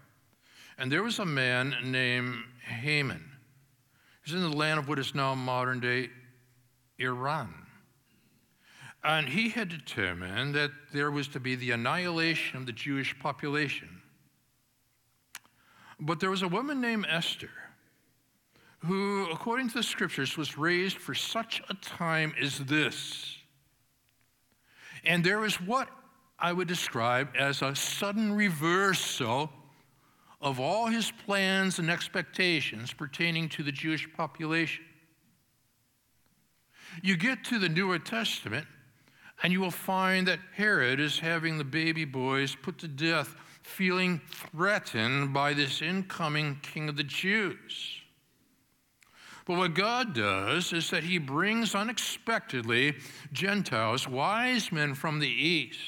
and 0.79 0.93
there 0.93 1.03
was 1.03 1.19
a 1.19 1.25
man 1.25 1.75
named 1.83 2.37
Haman 2.65 3.37
He's 4.27 4.35
in 4.35 4.43
the 4.43 4.57
land 4.57 4.81
of 4.81 4.89
what 4.89 4.99
is 4.99 5.15
now 5.15 5.37
modern 5.37 5.79
day 5.79 6.11
Iran. 6.99 7.55
And 9.05 9.29
he 9.29 9.51
had 9.51 9.69
determined 9.69 10.53
that 10.57 10.73
there 10.93 11.13
was 11.13 11.29
to 11.29 11.39
be 11.39 11.55
the 11.55 11.71
annihilation 11.71 12.59
of 12.59 12.67
the 12.67 12.73
Jewish 12.73 13.17
population. 13.21 14.03
But 16.01 16.19
there 16.19 16.31
was 16.31 16.43
a 16.43 16.49
woman 16.49 16.81
named 16.81 17.07
Esther 17.09 17.51
who, 18.87 19.29
according 19.31 19.69
to 19.69 19.75
the 19.75 19.83
scriptures, 19.83 20.37
was 20.37 20.57
raised 20.57 20.97
for 20.97 21.15
such 21.15 21.63
a 21.69 21.75
time 21.75 22.35
as 22.41 22.59
this. 22.59 23.37
And 25.05 25.23
there 25.23 25.45
is 25.45 25.61
what 25.61 25.89
I 26.39 26.53
would 26.53 26.69
describe 26.69 27.31
as 27.39 27.63
a 27.63 27.75
sudden 27.75 28.33
reversal 28.33 29.51
of 30.41 30.61
all 30.61 30.87
his 30.87 31.11
plans 31.11 31.79
and 31.79 31.91
expectations 31.91 32.93
pertaining 32.93 33.49
to 33.51 33.63
the 33.63 33.73
Jewish 33.73 34.13
population. 34.13 34.85
You 37.03 37.17
get 37.17 37.45
to 37.45 37.59
the 37.59 37.69
Newer 37.69 37.99
Testament, 37.99 38.67
and 39.43 39.53
you 39.53 39.61
will 39.61 39.71
find 39.71 40.27
that 40.29 40.41
Herod 40.55 41.01
is 41.01 41.19
having 41.19 41.59
the 41.59 41.65
baby 41.65 42.05
boys 42.05 42.55
put 42.55 42.79
to 42.79 42.89
death, 42.89 43.35
feeling 43.63 44.21
threatened 44.29 45.33
by 45.33 45.53
this 45.53 45.83
incoming 45.83 46.59
king 46.63 46.89
of 46.89 46.97
the 46.97 47.05
Jews. 47.05 48.01
But 49.47 49.59
what 49.59 49.75
God 49.75 50.13
does 50.13 50.73
is 50.73 50.91
that 50.91 51.05
He 51.05 51.19
brings 51.19 51.75
unexpectedly 51.75 52.97
Gentiles, 53.33 54.09
wise 54.09 54.73
men 54.73 54.95
from 54.95 55.21
the 55.21 55.29
east. 55.29 55.81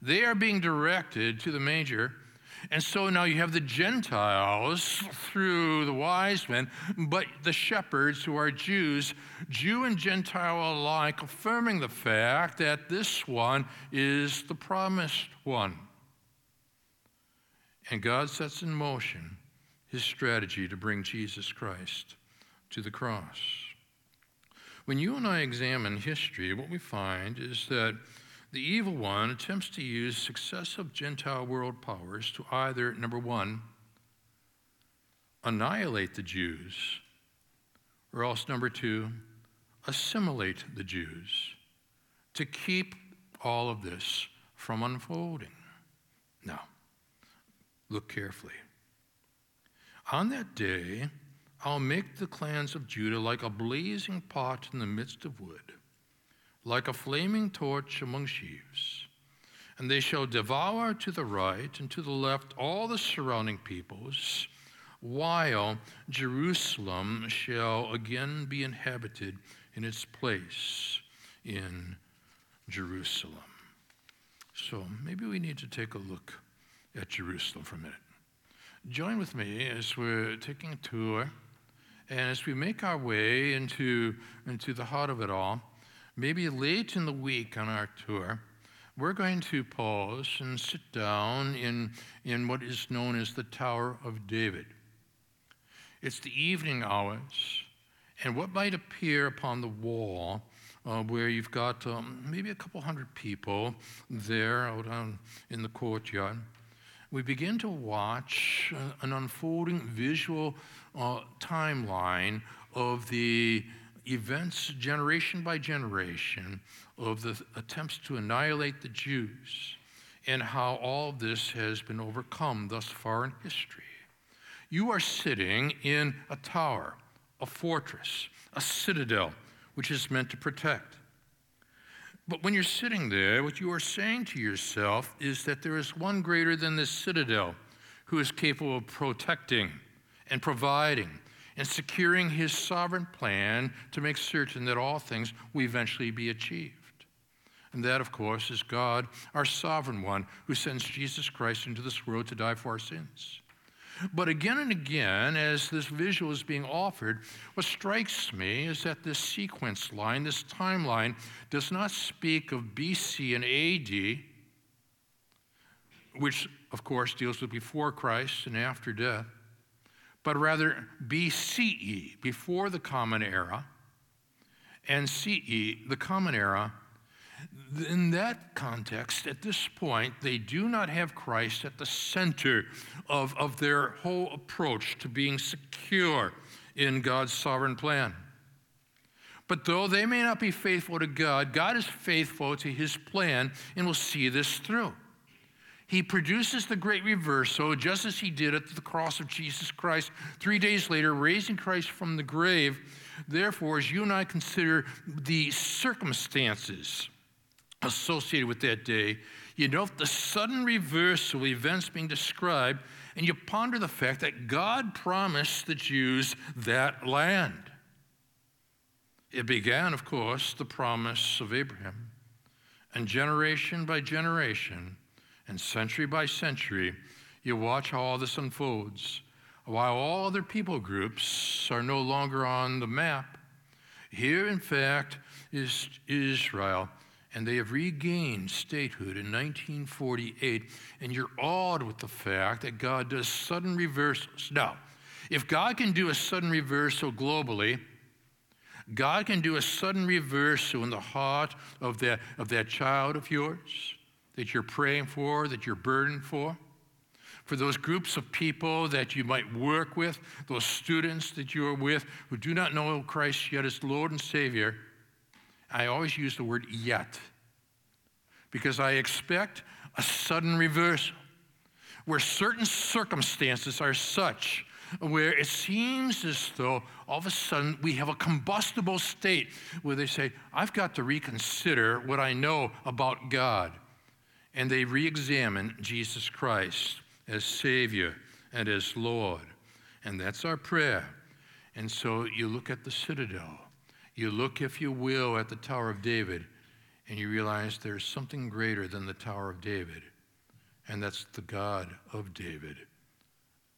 They 0.00 0.24
are 0.24 0.36
being 0.36 0.60
directed 0.60 1.40
to 1.40 1.52
the 1.52 1.60
manger 1.60 2.12
And 2.70 2.82
so 2.82 3.08
now 3.08 3.24
you 3.24 3.36
have 3.36 3.52
the 3.52 3.60
Gentiles 3.60 5.02
through 5.12 5.86
the 5.86 5.94
wise 5.94 6.48
men, 6.48 6.70
but 6.96 7.24
the 7.42 7.54
shepherds 7.54 8.22
who 8.22 8.36
are 8.36 8.50
Jews, 8.50 9.14
Jew 9.48 9.84
and 9.84 9.96
Gentile 9.96 10.74
alike, 10.74 11.22
affirming 11.22 11.80
the 11.80 11.88
fact 11.88 12.58
that 12.58 12.88
this 12.90 13.26
one 13.26 13.64
is 13.92 14.42
the 14.42 14.54
promised 14.54 15.28
one. 15.44 15.78
And 17.90 18.02
God 18.02 18.28
sets 18.28 18.62
in 18.62 18.74
motion 18.74 19.38
his 19.86 20.04
strategy 20.04 20.68
to 20.68 20.76
bring 20.76 21.02
Jesus 21.02 21.50
Christ 21.50 22.16
to 22.70 22.80
the 22.80 22.90
cross. 22.90 23.38
When 24.84 24.98
you 24.98 25.16
and 25.16 25.26
I 25.26 25.40
examine 25.40 25.98
history, 25.98 26.54
what 26.54 26.70
we 26.70 26.78
find 26.78 27.38
is 27.38 27.66
that 27.68 27.96
the 28.52 28.60
evil 28.60 28.94
one 28.96 29.30
attempts 29.30 29.68
to 29.70 29.82
use 29.82 30.16
successive 30.16 30.92
Gentile 30.92 31.46
world 31.46 31.80
powers 31.80 32.32
to 32.32 32.44
either, 32.50 32.92
number 32.94 33.18
one, 33.18 33.62
annihilate 35.44 36.14
the 36.14 36.22
Jews, 36.22 36.74
or 38.12 38.24
else, 38.24 38.48
number 38.48 38.68
two, 38.68 39.10
assimilate 39.86 40.64
the 40.74 40.82
Jews 40.84 41.54
to 42.34 42.44
keep 42.44 42.94
all 43.42 43.70
of 43.70 43.82
this 43.82 44.26
from 44.56 44.82
unfolding. 44.82 45.48
Now, 46.44 46.62
look 47.88 48.12
carefully. 48.12 48.52
On 50.12 50.28
that 50.30 50.54
day, 50.56 51.08
I'll 51.64 51.80
make 51.80 52.16
the 52.16 52.26
clans 52.26 52.74
of 52.74 52.86
Judah 52.86 53.18
like 53.18 53.42
a 53.42 53.50
blazing 53.50 54.22
pot 54.22 54.68
in 54.72 54.78
the 54.78 54.86
midst 54.86 55.24
of 55.24 55.40
wood 55.40 55.74
like 56.64 56.88
a 56.88 56.92
flaming 56.92 57.50
torch 57.50 58.02
among 58.02 58.26
sheaves. 58.26 59.06
And 59.78 59.90
they 59.90 60.00
shall 60.00 60.26
devour 60.26 60.92
to 60.94 61.10
the 61.10 61.24
right 61.24 61.80
and 61.80 61.90
to 61.90 62.02
the 62.02 62.10
left 62.10 62.54
all 62.58 62.86
the 62.86 62.98
surrounding 62.98 63.58
peoples, 63.58 64.46
while 65.00 65.78
Jerusalem 66.10 67.26
shall 67.28 67.92
again 67.92 68.44
be 68.44 68.62
inhabited 68.62 69.38
in 69.74 69.84
its 69.84 70.04
place 70.04 71.00
in 71.44 71.96
Jerusalem. 72.68 73.38
So 74.54 74.84
maybe 75.02 75.24
we 75.24 75.38
need 75.38 75.56
to 75.58 75.66
take 75.66 75.94
a 75.94 75.98
look 75.98 76.34
at 76.94 77.08
Jerusalem 77.08 77.64
for 77.64 77.76
a 77.76 77.78
minute. 77.78 77.96
Join 78.88 79.18
with 79.18 79.34
me 79.34 79.66
as 79.66 79.96
we're 79.96 80.36
taking 80.36 80.72
a 80.72 80.76
tour 80.76 81.30
and 82.10 82.20
as 82.20 82.44
we 82.44 82.52
make 82.52 82.84
our 82.84 82.98
way 82.98 83.54
into, 83.54 84.14
into 84.46 84.74
the 84.74 84.84
heart 84.84 85.08
of 85.08 85.20
it 85.22 85.30
all 85.30 85.62
maybe 86.16 86.50
late 86.50 86.96
in 86.96 87.06
the 87.06 87.12
week 87.12 87.56
on 87.56 87.68
our 87.68 87.88
tour, 88.06 88.38
we're 88.98 89.14
going 89.14 89.40
to 89.40 89.64
pause 89.64 90.28
and 90.40 90.60
sit 90.60 90.80
down 90.92 91.54
in, 91.54 91.90
in 92.24 92.46
what 92.46 92.62
is 92.62 92.86
known 92.90 93.18
as 93.18 93.32
the 93.32 93.44
Tower 93.44 93.96
of 94.04 94.26
David. 94.26 94.66
It's 96.02 96.20
the 96.20 96.32
evening 96.38 96.82
hours, 96.82 97.62
and 98.22 98.36
what 98.36 98.52
might 98.52 98.74
appear 98.74 99.26
upon 99.26 99.62
the 99.62 99.68
wall, 99.68 100.42
uh, 100.84 101.02
where 101.04 101.28
you've 101.28 101.50
got 101.50 101.86
um, 101.86 102.22
maybe 102.28 102.50
a 102.50 102.54
couple 102.54 102.80
hundred 102.80 103.14
people 103.14 103.74
there 104.10 104.66
out 104.66 104.86
on, 104.86 105.18
in 105.48 105.62
the 105.62 105.68
courtyard, 105.68 106.38
we 107.10 107.22
begin 107.22 107.58
to 107.58 107.68
watch 107.68 108.72
uh, 108.76 108.92
an 109.02 109.12
unfolding 109.12 109.80
visual 109.80 110.54
uh, 110.98 111.20
timeline 111.40 112.42
of 112.74 113.08
the 113.08 113.64
events, 114.06 114.72
generation 114.78 115.42
by 115.42 115.58
generation, 115.58 116.60
of 116.98 117.22
the 117.22 117.40
attempts 117.56 117.98
to 117.98 118.16
annihilate 118.16 118.80
the 118.80 118.88
Jews 118.88 119.76
and 120.26 120.42
how 120.42 120.74
all 120.76 121.12
this 121.12 121.50
has 121.50 121.80
been 121.80 122.00
overcome 122.00 122.68
thus 122.68 122.84
far 122.84 123.24
in 123.24 123.32
history. 123.42 123.84
You 124.68 124.90
are 124.90 125.00
sitting 125.00 125.72
in 125.82 126.14
a 126.28 126.36
tower, 126.36 126.94
a 127.40 127.46
fortress, 127.46 128.28
a 128.54 128.60
citadel, 128.60 129.32
which 129.74 129.90
is 129.90 130.10
meant 130.10 130.30
to 130.30 130.36
protect. 130.36 130.96
But 132.28 132.44
when 132.44 132.54
you're 132.54 132.62
sitting 132.62 133.08
there, 133.08 133.42
what 133.42 133.60
you 133.60 133.72
are 133.72 133.80
saying 133.80 134.26
to 134.26 134.38
yourself 134.38 135.14
is 135.18 135.42
that 135.44 135.62
there 135.62 135.76
is 135.76 135.96
one 135.96 136.22
greater 136.22 136.54
than 136.54 136.76
this 136.76 136.90
citadel 136.90 137.56
who 138.04 138.20
is 138.20 138.30
capable 138.30 138.76
of 138.76 138.86
protecting 138.86 139.72
and 140.30 140.40
providing 140.40 141.10
and 141.56 141.66
securing 141.66 142.30
his 142.30 142.52
sovereign 142.52 143.06
plan 143.12 143.72
to 143.92 144.00
make 144.00 144.16
certain 144.16 144.64
that 144.64 144.78
all 144.78 144.98
things 144.98 145.34
will 145.52 145.62
eventually 145.62 146.10
be 146.10 146.30
achieved. 146.30 146.74
And 147.72 147.84
that, 147.84 148.00
of 148.00 148.10
course, 148.10 148.50
is 148.50 148.62
God, 148.62 149.06
our 149.34 149.44
sovereign 149.44 150.02
one, 150.02 150.26
who 150.46 150.54
sends 150.54 150.82
Jesus 150.82 151.28
Christ 151.28 151.66
into 151.66 151.82
this 151.82 152.06
world 152.06 152.26
to 152.28 152.34
die 152.34 152.54
for 152.54 152.70
our 152.70 152.78
sins. 152.78 153.40
But 154.14 154.28
again 154.28 154.58
and 154.58 154.72
again, 154.72 155.36
as 155.36 155.68
this 155.68 155.84
visual 155.86 156.32
is 156.32 156.42
being 156.42 156.64
offered, 156.64 157.20
what 157.54 157.66
strikes 157.66 158.32
me 158.32 158.66
is 158.66 158.82
that 158.84 159.02
this 159.02 159.18
sequence 159.18 159.92
line, 159.92 160.24
this 160.24 160.42
timeline, 160.44 161.14
does 161.50 161.70
not 161.70 161.90
speak 161.90 162.52
of 162.52 162.74
BC 162.74 163.34
and 163.34 163.44
AD, 163.44 164.24
which, 166.18 166.48
of 166.72 166.82
course, 166.82 167.12
deals 167.12 167.42
with 167.42 167.50
before 167.50 167.92
Christ 167.92 168.46
and 168.46 168.56
after 168.56 168.92
death 168.94 169.26
but 170.22 170.36
rather 170.36 170.88
BCE, 171.06 172.20
before 172.20 172.70
the 172.70 172.78
Common 172.78 173.22
Era, 173.22 173.66
and 174.88 175.08
CE, 175.08 175.76
the 175.88 175.96
Common 175.98 176.34
Era. 176.34 176.72
In 177.88 178.10
that 178.10 178.54
context, 178.54 179.26
at 179.26 179.40
this 179.40 179.68
point, 179.68 180.14
they 180.20 180.36
do 180.36 180.68
not 180.68 180.88
have 180.88 181.14
Christ 181.14 181.64
at 181.64 181.78
the 181.78 181.86
center 181.86 182.66
of, 183.08 183.34
of 183.38 183.56
their 183.58 183.90
whole 184.02 184.30
approach 184.32 184.98
to 184.98 185.08
being 185.08 185.38
secure 185.38 186.32
in 186.76 187.00
God's 187.00 187.32
sovereign 187.32 187.76
plan. 187.76 188.14
But 189.48 189.64
though 189.64 189.88
they 189.88 190.06
may 190.06 190.22
not 190.22 190.38
be 190.38 190.50
faithful 190.50 190.98
to 190.98 191.06
God, 191.06 191.52
God 191.52 191.76
is 191.76 191.84
faithful 191.84 192.56
to 192.56 192.68
his 192.68 192.96
plan 192.96 193.52
and 193.74 193.86
will 193.86 193.94
see 193.94 194.28
this 194.28 194.58
through. 194.58 194.92
He 195.90 196.04
produces 196.04 196.66
the 196.66 196.76
great 196.76 197.02
reversal, 197.02 197.74
just 197.74 198.04
as 198.04 198.16
he 198.16 198.30
did 198.30 198.54
at 198.54 198.76
the 198.76 198.80
cross 198.80 199.18
of 199.18 199.26
Jesus 199.26 199.72
Christ 199.72 200.12
three 200.38 200.60
days 200.60 200.88
later, 200.88 201.12
raising 201.12 201.56
Christ 201.56 201.90
from 201.90 202.16
the 202.16 202.22
grave. 202.22 202.78
Therefore, 203.26 203.78
as 203.78 203.90
you 203.90 204.04
and 204.04 204.12
I 204.12 204.22
consider 204.22 204.86
the 205.04 205.50
circumstances 205.50 207.08
associated 207.82 208.46
with 208.46 208.60
that 208.60 208.84
day, 208.84 209.18
you 209.56 209.66
note 209.66 209.98
the 209.98 210.06
sudden 210.06 210.64
reversal 210.64 211.40
of 211.40 211.46
events 211.46 211.88
being 211.88 212.06
described, 212.06 212.84
and 213.16 213.26
you 213.26 213.34
ponder 213.34 213.80
the 213.80 213.88
fact 213.88 214.20
that 214.20 214.46
God 214.46 214.94
promised 214.94 215.66
the 215.66 215.74
Jews 215.74 216.36
that 216.54 217.04
land. 217.04 217.68
It 219.32 219.44
began, 219.44 219.92
of 219.92 220.04
course, 220.04 220.54
the 220.54 220.64
promise 220.64 221.40
of 221.40 221.52
Abraham. 221.52 222.12
And 222.94 223.08
generation 223.08 223.86
by 223.86 224.00
generation, 224.00 224.96
and 225.50 225.60
century 225.60 226.06
by 226.06 226.24
century, 226.26 226.94
you 227.42 227.56
watch 227.56 227.90
how 227.90 228.00
all 228.00 228.18
this 228.18 228.38
unfolds. 228.38 229.20
While 229.64 229.94
all 229.94 230.26
other 230.26 230.44
people 230.44 230.78
groups 230.78 231.68
are 231.72 231.82
no 231.82 232.00
longer 232.00 232.46
on 232.46 232.78
the 232.78 232.86
map, 232.86 233.36
here, 234.10 234.46
in 234.46 234.60
fact, 234.60 235.18
is 235.52 235.88
Israel, 236.06 236.88
and 237.34 237.46
they 237.46 237.56
have 237.56 237.72
regained 237.72 238.50
statehood 238.50 239.16
in 239.16 239.30
1948, 239.30 240.70
and 241.00 241.12
you're 241.12 241.30
awed 241.36 241.82
with 241.82 241.98
the 241.98 242.08
fact 242.08 242.62
that 242.62 242.78
God 242.78 243.10
does 243.10 243.28
sudden 243.28 243.76
reversals. 243.76 244.50
Now, 244.52 244.76
if 245.30 245.48
God 245.48 245.76
can 245.76 245.90
do 245.92 246.10
a 246.10 246.14
sudden 246.14 246.50
reversal 246.50 247.12
globally, 247.12 247.80
God 248.94 249.26
can 249.26 249.40
do 249.40 249.56
a 249.56 249.62
sudden 249.62 250.06
reversal 250.06 250.84
in 250.84 250.90
the 250.90 251.00
heart 251.00 251.56
of 251.80 251.98
that, 251.98 252.20
of 252.38 252.48
that 252.48 252.68
child 252.68 253.16
of 253.16 253.30
yours 253.30 253.96
that 254.36 254.54
you're 254.54 254.62
praying 254.62 255.06
for, 255.06 255.48
that 255.48 255.66
you're 255.66 255.74
burdened 255.74 256.24
for, 256.24 256.56
for 257.44 257.56
those 257.56 257.76
groups 257.76 258.16
of 258.16 258.30
people 258.30 258.88
that 258.88 259.16
you 259.16 259.24
might 259.24 259.52
work 259.54 259.96
with, 259.96 260.18
those 260.48 260.64
students 260.64 261.32
that 261.32 261.54
you 261.54 261.66
are 261.66 261.74
with 261.74 262.04
who 262.28 262.36
do 262.36 262.54
not 262.54 262.74
know 262.74 263.02
Christ 263.06 263.50
yet 263.50 263.64
as 263.64 263.82
Lord 263.82 264.12
and 264.12 264.20
Savior. 264.20 264.76
I 265.70 265.86
always 265.86 266.16
use 266.16 266.36
the 266.36 266.44
word 266.44 266.66
yet 266.70 267.18
because 268.50 268.80
I 268.80 268.92
expect 268.92 269.62
a 269.96 270.02
sudden 270.02 270.56
reversal 270.56 271.14
where 272.04 272.20
certain 272.20 272.64
circumstances 272.64 273.80
are 273.80 273.94
such 273.94 274.64
where 274.98 275.32
it 275.38 275.46
seems 275.46 276.24
as 276.24 276.50
though 276.56 276.82
all 277.06 277.18
of 277.18 277.26
a 277.26 277.30
sudden 277.30 277.78
we 277.82 277.92
have 277.92 278.08
a 278.08 278.14
combustible 278.14 278.98
state 278.98 279.48
where 279.82 279.94
they 279.94 280.06
say, 280.06 280.32
I've 280.52 280.72
got 280.72 280.96
to 280.96 281.04
reconsider 281.04 282.00
what 282.00 282.18
I 282.18 282.32
know 282.32 282.72
about 282.84 283.30
God 283.30 283.72
and 284.54 284.70
they 284.70 284.84
re 284.84 285.06
examine 285.06 285.76
Jesus 285.80 286.28
Christ 286.28 286.96
as 287.28 287.44
Savior 287.44 288.14
and 288.52 288.68
as 288.68 288.96
Lord. 288.96 289.46
And 290.04 290.20
that's 290.20 290.44
our 290.44 290.56
prayer. 290.56 291.06
And 291.76 291.90
so 291.90 292.24
you 292.24 292.48
look 292.48 292.70
at 292.70 292.84
the 292.84 292.90
citadel, 292.90 293.58
you 294.14 294.30
look, 294.30 294.60
if 294.60 294.80
you 294.80 294.90
will, 294.90 295.38
at 295.38 295.48
the 295.48 295.56
Tower 295.56 295.90
of 295.90 296.02
David, 296.02 296.44
and 297.08 297.18
you 297.18 297.28
realize 297.28 297.78
there's 297.78 298.04
something 298.04 298.48
greater 298.48 298.86
than 298.86 299.06
the 299.06 299.14
Tower 299.14 299.50
of 299.50 299.60
David, 299.60 300.02
And 300.88 301.02
that's 301.02 301.26
the 301.34 301.42
God 301.42 301.88
of 302.12 302.34
David 302.34 302.76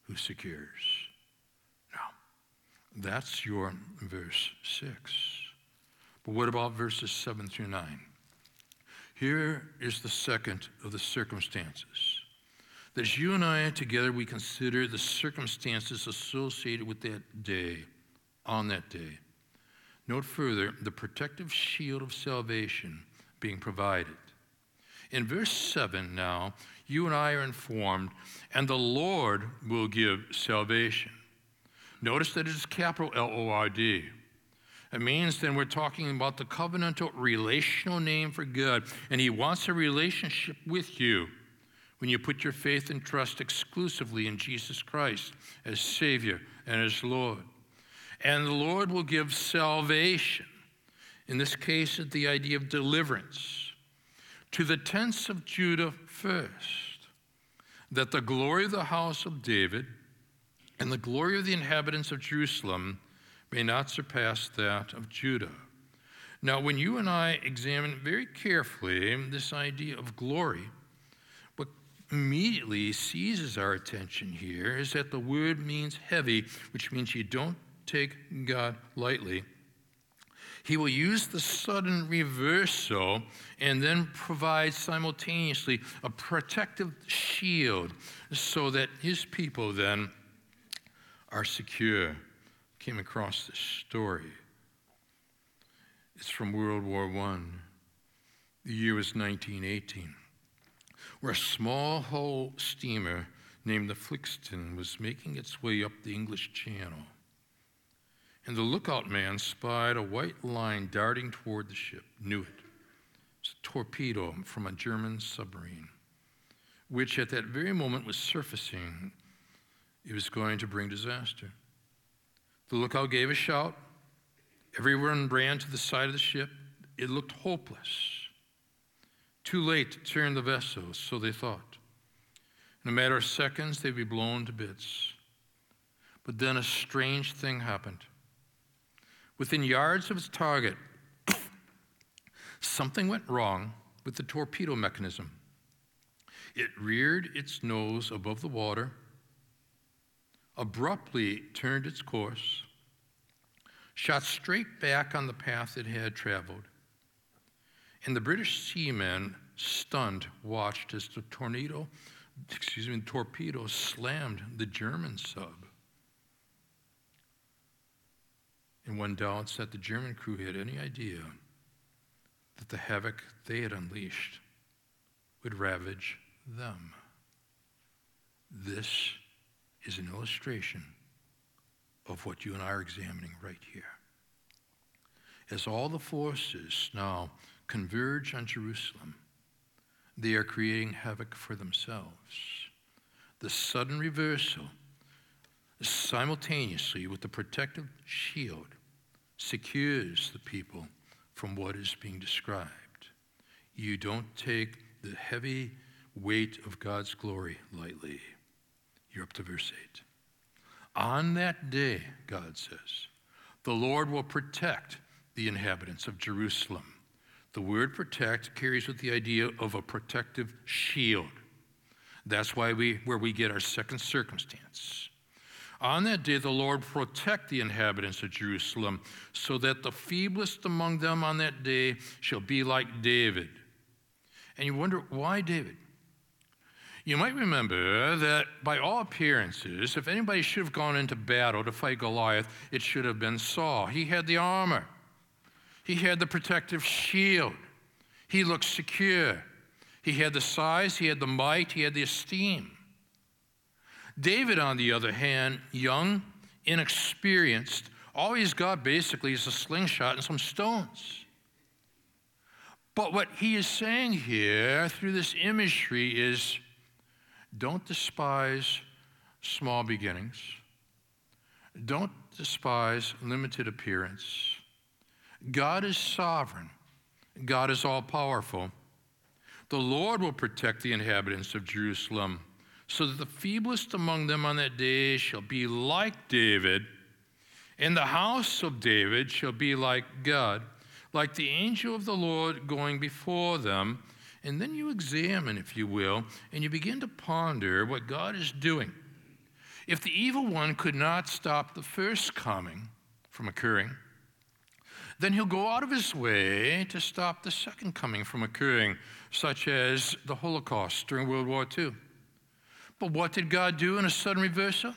who 0.03 0.17
secures. 0.17 0.83
Now, 1.95 2.11
that's 2.97 3.45
your 3.45 3.75
verse 4.01 4.51
6. 4.65 4.91
But 6.25 6.35
what 6.35 6.49
about 6.49 6.73
verses 6.73 7.11
7 7.11 7.49
through 7.49 7.69
9? 7.69 8.01
Here 9.23 9.69
is 9.81 10.01
the 10.01 10.09
second 10.09 10.67
of 10.85 10.91
the 10.91 10.99
circumstances. 10.99 12.19
That 12.95 13.03
as 13.03 13.17
you 13.17 13.35
and 13.35 13.45
I 13.45 13.71
together 13.71 14.11
we 14.11 14.25
consider 14.25 14.89
the 14.89 14.99
circumstances 14.99 16.09
associated 16.09 16.85
with 16.85 17.01
that 17.03 17.45
day, 17.45 17.85
on 18.47 18.67
that 18.67 18.91
day. 18.91 19.21
Note 20.09 20.25
further 20.25 20.75
the 20.83 20.91
protective 20.91 21.53
shield 21.53 22.03
of 22.03 22.13
salvation 22.13 23.01
being 23.39 23.59
provided. 23.59 24.17
In 25.13 25.25
verse 25.25 25.53
7 25.53 26.17
now, 26.17 26.55
you 26.89 27.07
and 27.07 27.15
I 27.15 27.35
are 27.35 27.45
informed, 27.45 28.11
and 28.55 28.67
the 28.67 28.75
Lord 28.77 29.45
will 29.69 29.87
give 29.87 30.25
salvation. 30.33 31.13
Notice 32.01 32.35
that 32.35 32.49
it 32.49 32.57
is 32.57 32.67
capital 32.67 33.13
L 33.15 33.31
O 33.33 33.51
R 33.51 33.69
D. 33.69 34.03
It 34.93 35.01
means 35.01 35.41
then 35.41 35.55
we're 35.55 35.65
talking 35.65 36.11
about 36.11 36.37
the 36.37 36.45
covenantal 36.45 37.11
relational 37.15 37.99
name 37.99 38.31
for 38.31 38.45
God, 38.45 38.85
and 39.11 39.21
He 39.21 39.31
wants 39.31 39.69
a 39.69 39.73
relationship 39.73 40.57
with 40.67 41.01
you 41.01 41.29
when 41.99 42.11
you 42.11 42.19
put 42.19 42.45
your 42.45 42.53
faith 42.53 42.91
and 42.91 43.03
trust 43.03 43.41
exclusively 43.41 44.27
in 44.27 44.37
Jesus 44.37 44.83
Christ 44.83 45.33
as 45.65 45.81
Savior 45.81 46.41
and 46.67 46.83
as 46.83 47.03
Lord. 47.03 47.39
And 48.23 48.47
the 48.47 48.53
Lord 48.53 48.91
will 48.91 49.03
give 49.03 49.35
salvation. 49.35 50.47
In 51.27 51.39
this 51.39 51.57
case, 51.57 51.99
the 52.11 52.29
idea 52.29 52.57
of 52.57 52.69
deliverance 52.69 53.73
to 54.51 54.65
the 54.65 54.77
tents 54.77 55.29
of 55.29 55.45
Judah 55.45 55.95
first, 56.07 56.51
that 57.91 58.11
the 58.11 58.21
glory 58.21 58.67
of 58.67 58.71
the 58.71 58.85
house 58.85 59.25
of 59.25 59.43
David 59.43 59.87
and 60.79 60.93
the 60.93 60.99
glory 60.99 61.39
of 61.39 61.47
the 61.47 61.53
inhabitants 61.53 62.13
of 62.13 62.21
Jerusalem 62.21 63.01
may 63.53 63.63
not 63.63 63.91
surpass 63.91 64.49
that 64.57 64.95
of 64.95 65.09
Judah. 65.11 65.53
Now, 66.41 66.59
when 66.59 66.79
you 66.79 66.99
and 66.99 67.09
I 67.09 67.39
examine 67.45 68.01
very 68.03 68.27
carefully 68.27 69.15
this 69.31 69.53
idea 69.53 69.97
of 69.97 70.17
glory, 70.17 70.71
what 71.57 71.69
immediately 72.11 72.93
seizes 72.93 73.59
our 73.59 73.75
attention 73.75 74.29
here 74.29 74.77
is 74.77 74.93
that 74.95 75.11
the 75.11 75.21
word 75.21 75.65
means 75.65 75.97
heavy, 76.09 76.47
which 76.73 76.91
means 76.91 77.15
you 77.15 77.23
don't 77.23 77.57
take 77.87 78.17
God 78.47 78.75
lightly. 78.97 79.45
He 80.65 80.77
will 80.77 80.89
use 80.89 81.27
the 81.27 81.41
sudden 81.41 82.09
reversal 82.09 83.23
and 83.61 83.83
then 83.83 84.09
provide 84.15 84.75
simultaneously 84.75 85.81
a 86.03 86.11
protective 86.11 86.93
shield 87.07 87.93
so 88.33 88.71
that 88.71 88.89
his 89.01 89.25
people 89.25 89.73
then 89.73 90.11
are 91.31 91.45
secure. 91.45 92.17
Came 92.85 92.99
across 92.99 93.47
this 93.47 93.59
story. 93.59 94.33
It's 96.17 96.29
from 96.29 96.53
World 96.53 96.83
War 96.83 97.05
I. 97.05 97.39
The 98.65 98.75
year 98.75 98.95
was 98.95 99.15
1918 99.15 100.15
where 101.21 101.33
a 101.33 101.37
small 101.37 102.01
hull 102.01 102.53
steamer 102.57 103.29
named 103.65 103.89
the 103.89 103.95
Flixton 103.95 104.77
was 104.77 104.99
making 104.99 105.37
its 105.37 105.63
way 105.63 105.85
up 105.85 105.93
the 106.03 106.13
English 106.13 106.53
Channel. 106.53 106.99
And 108.47 108.57
the 108.57 108.63
lookout 108.63 109.09
man 109.09 109.39
spied 109.39 109.97
a 109.97 110.03
white 110.03 110.45
line 110.45 110.89
darting 110.91 111.31
toward 111.31 111.69
the 111.69 111.77
ship, 111.77 112.03
knew 112.21 112.43
it. 112.43 112.65
It's 113.41 113.53
a 113.53 113.63
torpedo 113.63 114.35
from 114.45 114.67
a 114.67 114.73
German 114.73 115.21
submarine, 115.21 115.89
which 116.89 117.21
at 117.21 117.31
that 117.31 117.45
very 117.45 117.73
moment 117.73 118.05
was 118.05 118.17
surfacing. 118.17 119.13
It 120.05 120.13
was 120.13 120.29
going 120.29 120.59
to 120.59 120.67
bring 120.67 120.89
disaster. 120.89 121.53
The 122.73 122.79
lookout 122.79 123.11
gave 123.11 123.29
a 123.29 123.35
shout. 123.35 123.77
Everyone 124.79 125.29
ran 125.29 125.59
to 125.59 125.71
the 125.71 125.77
side 125.77 126.07
of 126.07 126.15
the 126.15 126.19
ship. 126.19 126.49
It 126.97 127.11
looked 127.11 127.33
hopeless. 127.33 127.87
Too 129.45 129.61
late 129.61 129.91
to 129.91 129.99
turn 129.99 130.33
the 130.33 130.41
vessel, 130.41 130.85
so 130.93 131.19
they 131.19 131.33
thought. 131.33 131.77
In 132.83 132.89
a 132.89 132.93
matter 132.93 133.19
of 133.19 133.27
seconds, 133.27 133.83
they'd 133.83 133.95
be 133.95 134.05
blown 134.05 134.47
to 134.47 134.53
bits. 134.53 135.13
But 136.25 136.39
then 136.39 136.57
a 136.57 136.63
strange 136.63 137.35
thing 137.35 137.61
happened. 137.61 137.99
Within 139.37 139.63
yards 139.63 140.11
of 140.11 140.17
its 140.17 140.31
target, 140.31 140.77
something 142.63 143.07
went 143.07 143.29
wrong 143.29 143.75
with 144.07 144.17
the 144.17 144.23
torpedo 144.23 144.75
mechanism. 144.75 145.31
It 146.55 146.71
reared 146.81 147.29
its 147.35 147.63
nose 147.63 148.11
above 148.11 148.41
the 148.41 148.49
water, 148.49 148.93
abruptly 150.57 151.43
turned 151.55 151.87
its 151.87 152.03
course, 152.03 152.63
shot 153.95 154.23
straight 154.23 154.81
back 154.81 155.15
on 155.15 155.27
the 155.27 155.33
path 155.33 155.77
it 155.77 155.87
had 155.87 156.15
traveled, 156.15 156.65
and 158.05 158.17
the 158.17 158.21
British 158.21 158.73
seamen, 158.73 159.37
stunned, 159.57 160.27
watched 160.43 160.95
as 160.95 161.09
the 161.09 161.23
tornado, 161.31 161.87
excuse 162.51 162.89
me, 162.89 163.01
torpedo 163.01 163.67
slammed 163.67 164.43
the 164.57 164.67
German 164.67 165.19
sub. 165.19 165.67
And 168.87 168.99
one 168.99 169.15
doubts 169.15 169.57
that 169.59 169.71
the 169.71 169.79
German 169.79 170.15
crew 170.15 170.37
had 170.37 170.57
any 170.57 170.79
idea 170.79 171.21
that 172.57 172.69
the 172.69 172.77
havoc 172.77 173.23
they 173.47 173.61
had 173.61 173.73
unleashed 173.73 174.41
would 175.45 175.55
ravage 175.55 176.19
them. 176.47 176.93
This 178.51 179.13
is 179.85 179.99
an 179.99 180.09
illustration 180.13 180.83
of 182.07 182.25
what 182.27 182.45
you 182.45 182.55
and 182.55 182.63
I 182.63 182.71
are 182.71 182.83
examining 182.83 183.33
right 183.43 183.61
here. 183.73 183.85
As 185.51 185.67
all 185.67 185.89
the 185.89 185.99
forces 185.99 186.91
now 186.95 187.31
converge 187.67 188.35
on 188.35 188.47
Jerusalem, 188.47 189.15
they 190.17 190.35
are 190.35 190.45
creating 190.45 190.93
havoc 190.93 191.35
for 191.35 191.55
themselves. 191.55 192.07
The 193.41 193.51
sudden 193.51 193.99
reversal, 193.99 194.65
simultaneously 195.81 197.07
with 197.07 197.21
the 197.21 197.29
protective 197.29 197.89
shield, 198.05 198.69
secures 199.37 200.31
the 200.33 200.39
people 200.39 200.87
from 201.35 201.57
what 201.57 201.75
is 201.75 201.97
being 202.01 202.19
described. 202.19 202.71
You 203.75 203.97
don't 203.97 204.37
take 204.37 204.79
the 205.03 205.17
heavy 205.17 205.73
weight 206.15 206.59
of 206.67 206.79
God's 206.79 207.15
glory 207.15 207.59
lightly. 207.73 208.21
You're 209.13 209.25
up 209.25 209.33
to 209.35 209.43
verse 209.43 209.73
8. 209.95 210.03
On 210.95 211.35
that 211.35 211.71
day, 211.71 212.03
God 212.27 212.57
says, 212.57 213.09
the 213.65 213.73
Lord 213.73 214.11
will 214.11 214.23
protect 214.23 214.99
the 215.35 215.49
inhabitants 215.49 216.07
of 216.07 216.19
Jerusalem 216.19 216.85
the 217.53 217.61
word 217.61 217.95
protect 217.95 218.55
carries 218.55 218.89
with 218.89 218.99
the 218.99 219.13
idea 219.13 219.51
of 219.59 219.75
a 219.75 219.83
protective 219.83 220.53
shield. 220.65 221.29
That's 222.25 222.57
why 222.57 222.73
we 222.73 223.01
where 223.05 223.19
we 223.19 223.33
get 223.33 223.51
our 223.51 223.61
second 223.61 223.99
circumstance. 223.99 225.11
On 225.81 226.05
that 226.05 226.23
day, 226.23 226.39
the 226.39 226.49
Lord 226.49 226.83
protect 226.83 227.51
the 227.51 227.61
inhabitants 227.61 228.23
of 228.23 228.31
Jerusalem, 228.31 229.01
so 229.33 229.59
that 229.59 229.83
the 229.83 229.91
feeblest 229.91 230.65
among 230.65 230.99
them 230.99 231.25
on 231.25 231.39
that 231.39 231.65
day 231.65 231.97
shall 232.21 232.41
be 232.41 232.63
like 232.63 233.03
David. 233.03 233.49
And 234.57 234.65
you 234.65 234.75
wonder, 234.75 235.03
why 235.11 235.41
David? 235.41 235.77
You 237.05 237.17
might 237.17 237.35
remember 237.35 238.15
that 238.17 238.47
by 238.63 238.79
all 238.79 239.01
appearances, 239.01 239.97
if 239.97 240.07
anybody 240.07 240.41
should 240.41 240.63
have 240.63 240.73
gone 240.73 240.97
into 240.97 241.17
battle 241.17 241.65
to 241.65 241.73
fight 241.73 241.99
Goliath, 241.99 242.47
it 242.71 242.81
should 242.81 243.05
have 243.05 243.19
been 243.19 243.39
Saul. 243.39 243.87
He 243.87 244.05
had 244.05 244.27
the 244.27 244.37
armor. 244.37 244.85
He 245.85 245.97
had 245.97 246.21
the 246.21 246.27
protective 246.27 246.85
shield. 246.85 247.55
He 248.29 248.45
looked 248.45 248.65
secure. 248.65 249.43
He 250.03 250.13
had 250.13 250.33
the 250.33 250.41
size, 250.41 250.97
he 250.97 251.07
had 251.07 251.19
the 251.19 251.27
might, 251.27 251.73
he 251.73 251.83
had 251.83 251.95
the 251.95 252.03
esteem. 252.03 252.71
David, 254.19 254.59
on 254.59 254.77
the 254.77 254.93
other 254.93 255.13
hand, 255.13 255.61
young, 255.73 256.23
inexperienced, 256.67 257.91
all 258.15 258.35
he's 258.35 258.55
got 258.55 258.85
basically 258.85 259.33
is 259.33 259.47
a 259.47 259.53
slingshot 259.53 260.17
and 260.17 260.25
some 260.25 260.39
stones. 260.39 261.25
But 262.95 263.13
what 263.13 263.29
he 263.37 263.57
is 263.57 263.67
saying 263.67 264.13
here 264.13 264.89
through 264.89 265.13
this 265.13 265.35
imagery 265.41 266.11
is 266.11 266.59
don't 267.59 267.85
despise 267.85 268.81
small 269.43 269.83
beginnings, 269.83 270.41
don't 271.85 272.13
despise 272.37 273.15
limited 273.23 273.69
appearance. 273.69 274.25
God 275.51 275.85
is 275.85 275.97
sovereign, 275.97 276.71
God 277.45 277.71
is 277.71 277.85
all 277.85 278.03
powerful. 278.03 278.71
The 279.69 279.79
Lord 279.79 280.21
will 280.21 280.33
protect 280.33 280.83
the 280.83 280.93
inhabitants 280.93 281.55
of 281.55 281.65
Jerusalem, 281.65 282.41
so 282.89 283.07
that 283.07 283.17
the 283.17 283.27
feeblest 283.27 283.95
among 283.95 284.27
them 284.27 284.45
on 284.45 284.57
that 284.57 284.77
day 284.77 285.17
shall 285.17 285.41
be 285.41 285.67
like 285.67 286.29
David, 286.29 286.83
and 287.79 287.97
the 287.97 288.03
house 288.03 288.63
of 288.63 288.81
David 288.81 289.31
shall 289.31 289.53
be 289.53 289.75
like 289.75 290.05
God, 290.23 290.63
like 291.15 291.35
the 291.35 291.49
angel 291.49 291.95
of 291.95 292.05
the 292.05 292.15
Lord 292.15 292.67
going 292.67 293.01
before 293.01 293.57
them, 293.59 294.03
And 294.45 294.61
then 294.61 294.75
you 294.75 294.91
examine, 294.91 295.57
if 295.57 295.77
you 295.77 295.87
will, 295.87 296.25
and 296.53 296.63
you 296.63 296.71
begin 296.71 297.01
to 297.01 297.09
ponder 297.09 297.87
what 297.87 298.09
God 298.09 298.35
is 298.35 298.51
doing. 298.53 298.93
If 299.87 300.01
the 300.01 300.11
evil 300.11 300.47
one 300.47 300.75
could 300.75 300.95
not 300.95 301.29
stop 301.29 301.75
the 301.75 301.83
first 301.83 302.35
coming 302.35 302.89
from 303.31 303.49
occurring, 303.49 303.91
then 305.19 305.33
he'll 305.33 305.47
go 305.47 305.69
out 305.69 305.85
of 305.85 305.91
his 305.91 306.15
way 306.15 306.85
to 306.89 307.01
stop 307.01 307.43
the 307.43 307.51
second 307.51 307.95
coming 307.95 308.25
from 308.25 308.43
occurring, 308.43 308.97
such 309.31 309.69
as 309.69 310.17
the 310.27 310.35
Holocaust 310.35 311.07
during 311.07 311.29
World 311.29 311.47
War 311.47 311.67
II. 311.79 311.93
But 312.99 313.13
what 313.13 313.33
did 313.33 313.49
God 313.49 313.77
do 313.77 313.99
in 313.99 314.05
a 314.05 314.11
sudden 314.11 314.43
reversal? 314.43 314.91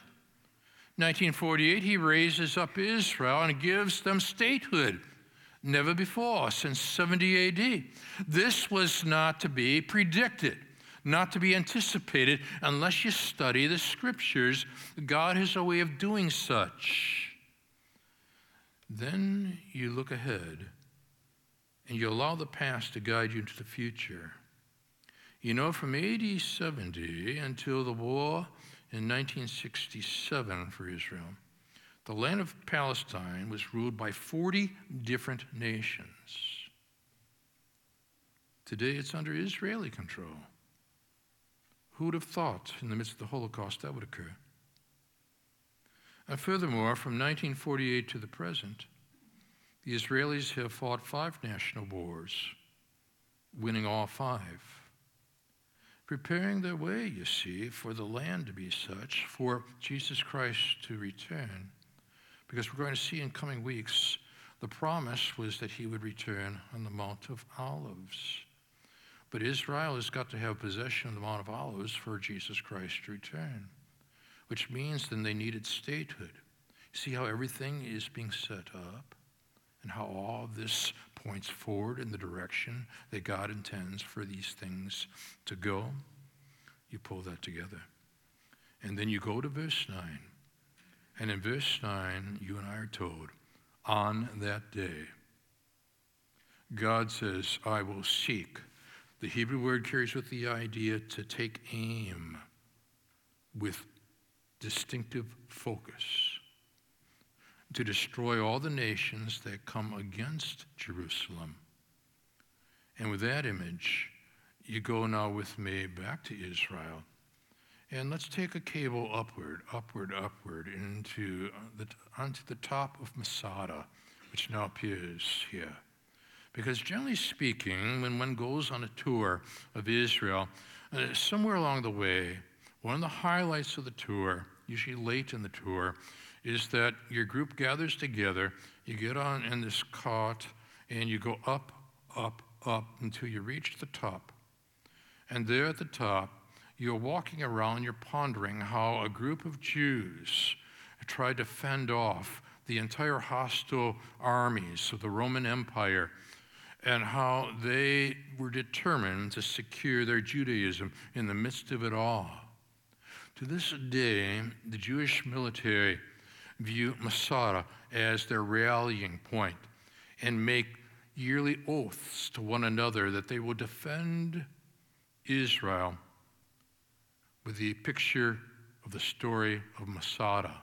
1948, 0.97 1.83
he 1.83 1.97
raises 1.97 2.57
up 2.57 2.77
Israel 2.77 3.43
and 3.43 3.59
gives 3.59 4.01
them 4.01 4.19
statehood. 4.19 5.01
Never 5.67 5.95
before 5.95 6.51
since 6.51 6.79
70 6.79 7.47
AD. 7.47 7.83
This 8.27 8.69
was 8.69 9.03
not 9.03 9.39
to 9.39 9.49
be 9.49 9.81
predicted, 9.81 10.59
not 11.03 11.31
to 11.31 11.39
be 11.39 11.55
anticipated 11.55 12.41
unless 12.61 13.03
you 13.03 13.09
study 13.09 13.65
the 13.65 13.79
scriptures. 13.79 14.67
God 15.07 15.37
has 15.37 15.55
a 15.55 15.63
way 15.63 15.79
of 15.79 15.97
doing 15.97 16.29
such. 16.29 17.35
Then 18.91 19.57
you 19.73 19.89
look 19.89 20.11
ahead 20.11 20.67
and 21.89 21.97
you 21.97 22.09
allow 22.09 22.35
the 22.35 22.45
past 22.45 22.93
to 22.93 22.99
guide 22.99 23.33
you 23.33 23.39
into 23.39 23.57
the 23.57 23.63
future. 23.63 24.33
You 25.41 25.55
know, 25.55 25.71
from 25.71 25.95
AD 25.95 26.41
70 26.41 27.39
until 27.39 27.83
the 27.83 27.91
war 27.91 28.47
in 28.91 29.09
1967 29.09 30.69
for 30.69 30.87
Israel, 30.87 31.25
the 32.05 32.13
land 32.13 32.39
of 32.39 32.55
Palestine 32.67 33.49
was 33.49 33.73
ruled 33.73 33.97
by 33.97 34.11
40 34.11 34.71
different 35.03 35.45
nations. 35.53 36.07
Today 38.65 38.91
it's 38.91 39.15
under 39.15 39.33
Israeli 39.33 39.89
control. 39.89 40.37
Who 41.93 42.05
would 42.05 42.13
have 42.13 42.23
thought 42.23 42.73
in 42.81 42.89
the 42.89 42.95
midst 42.95 43.13
of 43.13 43.19
the 43.19 43.25
Holocaust 43.25 43.81
that 43.81 43.93
would 43.93 44.03
occur? 44.03 44.35
And 46.27 46.39
furthermore, 46.39 46.95
from 46.95 47.13
1948 47.13 48.09
to 48.09 48.17
the 48.17 48.27
present, 48.27 48.85
the 49.83 49.95
Israelis 49.95 50.51
have 50.53 50.73
fought 50.73 51.05
five 51.05 51.37
national 51.43 51.85
wars, 51.85 52.35
winning 53.59 53.85
all 53.85 54.07
five. 54.07 54.61
Preparing 56.07 56.61
their 56.61 56.75
way, 56.75 57.05
you 57.07 57.25
see, 57.25 57.69
for 57.69 57.93
the 57.93 58.03
land 58.03 58.45
to 58.47 58.53
be 58.53 58.69
such, 58.69 59.25
for 59.27 59.63
Jesus 59.79 60.21
Christ 60.21 60.83
to 60.83 60.97
return. 60.97 61.71
Because 62.55 62.73
we're 62.73 62.85
going 62.85 62.95
to 62.95 63.01
see 63.01 63.19
in 63.19 63.31
coming 63.31 63.63
weeks, 63.63 64.17
the 64.61 64.67
promise 64.67 65.37
was 65.37 65.59
that 65.59 65.71
he 65.71 65.87
would 65.87 66.03
return 66.03 66.61
on 66.73 66.85
the 66.85 66.89
Mount 66.89 67.27
of 67.29 67.43
Olives. 67.59 68.39
But 69.29 69.43
Israel 69.43 69.95
has 69.95 70.09
got 70.09 70.29
to 70.29 70.37
have 70.37 70.59
possession 70.59 71.09
of 71.09 71.15
the 71.15 71.21
Mount 71.21 71.41
of 71.41 71.49
Olives 71.49 71.93
for 71.93 72.17
Jesus 72.17 72.61
Christ 72.61 72.95
to 73.05 73.11
return 73.11 73.67
which 74.47 74.69
means 74.69 75.07
then 75.07 75.23
they 75.23 75.33
needed 75.33 75.65
statehood. 75.65 76.31
See 76.93 77.11
how 77.11 77.25
everything 77.25 77.83
is 77.83 78.07
being 78.07 78.31
set 78.31 78.69
up 78.73 79.15
and 79.83 79.91
how 79.91 80.05
all 80.05 80.49
this 80.55 80.93
points 81.15 81.49
forward 81.49 81.99
in 81.99 82.11
the 82.11 82.17
direction 82.17 82.85
that 83.11 83.23
God 83.23 83.49
intends 83.49 84.01
for 84.01 84.23
these 84.23 84.55
things 84.57 85.07
to 85.45 85.55
go? 85.55 85.85
You 86.89 86.99
pull 86.99 87.21
that 87.21 87.41
together. 87.41 87.81
And 88.83 88.97
then 88.97 89.09
you 89.09 89.19
go 89.19 89.41
to 89.41 89.49
verse 89.49 89.87
9. 89.89 89.99
And 91.19 91.31
in 91.31 91.41
verse 91.41 91.79
9, 91.81 92.39
you 92.41 92.57
and 92.57 92.67
I 92.67 92.75
are 92.75 92.89
told, 92.91 93.29
on 93.85 94.29
that 94.37 94.71
day, 94.71 95.05
God 96.73 97.11
says, 97.11 97.59
I 97.65 97.81
will 97.81 98.03
seek. 98.03 98.59
The 99.21 99.29
Hebrew 99.29 99.63
word 99.63 99.87
carries 99.87 100.13
with 100.13 100.29
the 100.29 100.47
idea 100.47 100.99
to 100.99 101.23
take 101.23 101.61
aim 101.71 102.37
with 103.57 103.85
distinctive 104.59 105.27
focus 105.47 106.03
to 107.75 107.83
destroy 107.83 108.43
all 108.43 108.59
the 108.59 108.69
nations 108.69 109.41
that 109.41 109.65
come 109.65 109.93
against 109.93 110.65
Jerusalem. 110.77 111.55
And 112.97 113.11
with 113.11 113.19
that 113.19 113.45
image, 113.45 114.09
you 114.63 114.79
go 114.79 115.05
now 115.05 115.29
with 115.29 115.59
me 115.59 115.85
back 115.85 116.23
to 116.25 116.51
Israel. 116.51 117.03
And 117.91 118.09
let's 118.09 118.27
take 118.27 118.55
a 118.55 118.59
cable 118.59 119.09
upward, 119.13 119.61
upward, 119.71 120.11
upward 120.13 120.67
into 120.67 121.49
the, 121.77 121.87
onto 122.17 122.41
the 122.47 122.55
top 122.55 122.99
of 123.01 123.15
Masada, 123.15 123.85
which 124.31 124.49
now 124.49 124.65
appears 124.65 125.45
here. 125.51 125.75
Because 126.53 126.79
generally 126.79 127.15
speaking, 127.15 128.01
when 128.01 128.17
one 128.17 128.33
goes 128.33 128.71
on 128.71 128.83
a 128.83 128.89
tour 128.95 129.41
of 129.75 129.87
Israel, 129.87 130.47
uh, 130.93 131.13
somewhere 131.13 131.55
along 131.55 131.83
the 131.83 131.91
way, 131.91 132.39
one 132.81 132.95
of 132.95 133.01
the 133.01 133.07
highlights 133.07 133.77
of 133.77 133.85
the 133.85 133.91
tour 133.91 134.45
usually 134.67 134.95
late 134.95 135.33
in 135.33 135.43
the 135.43 135.49
tour, 135.49 135.95
is 136.43 136.67
that 136.69 136.93
your 137.09 137.25
group 137.25 137.55
gathers 137.55 137.95
together, 137.95 138.53
you 138.85 138.95
get 138.95 139.17
on 139.17 139.43
in 139.43 139.61
this 139.61 139.83
cot, 139.83 140.47
and 140.89 141.09
you 141.09 141.19
go 141.19 141.37
up, 141.45 141.71
up, 142.15 142.41
up 142.65 142.85
until 143.01 143.27
you 143.27 143.41
reach 143.41 143.77
the 143.79 143.85
top. 143.87 144.31
And 145.29 145.47
there 145.47 145.65
at 145.65 145.77
the 145.77 145.85
top, 145.85 146.29
you're 146.77 146.95
walking 146.95 147.41
around, 147.41 147.83
you're 147.83 147.93
pondering 147.93 148.59
how 148.59 149.03
a 149.03 149.09
group 149.09 149.45
of 149.45 149.59
Jews 149.59 150.55
tried 151.07 151.37
to 151.37 151.45
fend 151.45 151.91
off 151.91 152.41
the 152.65 152.77
entire 152.77 153.19
hostile 153.19 153.95
armies 154.19 154.91
of 154.91 155.01
the 155.01 155.09
Roman 155.09 155.45
Empire 155.45 156.09
and 156.83 157.03
how 157.03 157.49
they 157.63 158.17
were 158.37 158.49
determined 158.49 159.31
to 159.33 159.41
secure 159.41 160.05
their 160.05 160.21
Judaism 160.21 160.91
in 161.13 161.27
the 161.27 161.33
midst 161.33 161.71
of 161.71 161.83
it 161.83 161.93
all. 161.93 162.29
To 163.37 163.45
this 163.45 163.73
day, 163.89 164.41
the 164.67 164.77
Jewish 164.77 165.25
military 165.25 165.99
view 166.59 166.95
Masada 166.99 167.65
as 167.91 168.25
their 168.25 168.43
rallying 168.43 169.19
point 169.29 169.55
and 170.21 170.43
make 170.43 170.67
yearly 171.15 171.57
oaths 171.67 172.29
to 172.31 172.41
one 172.41 172.63
another 172.63 173.11
that 173.11 173.27
they 173.27 173.39
will 173.39 173.53
defend 173.53 174.45
Israel 175.25 175.97
with 177.45 177.57
the 177.57 177.73
picture 177.73 178.37
of 178.85 178.91
the 178.91 178.99
story 178.99 179.61
of 179.79 179.87
Masada 179.87 180.61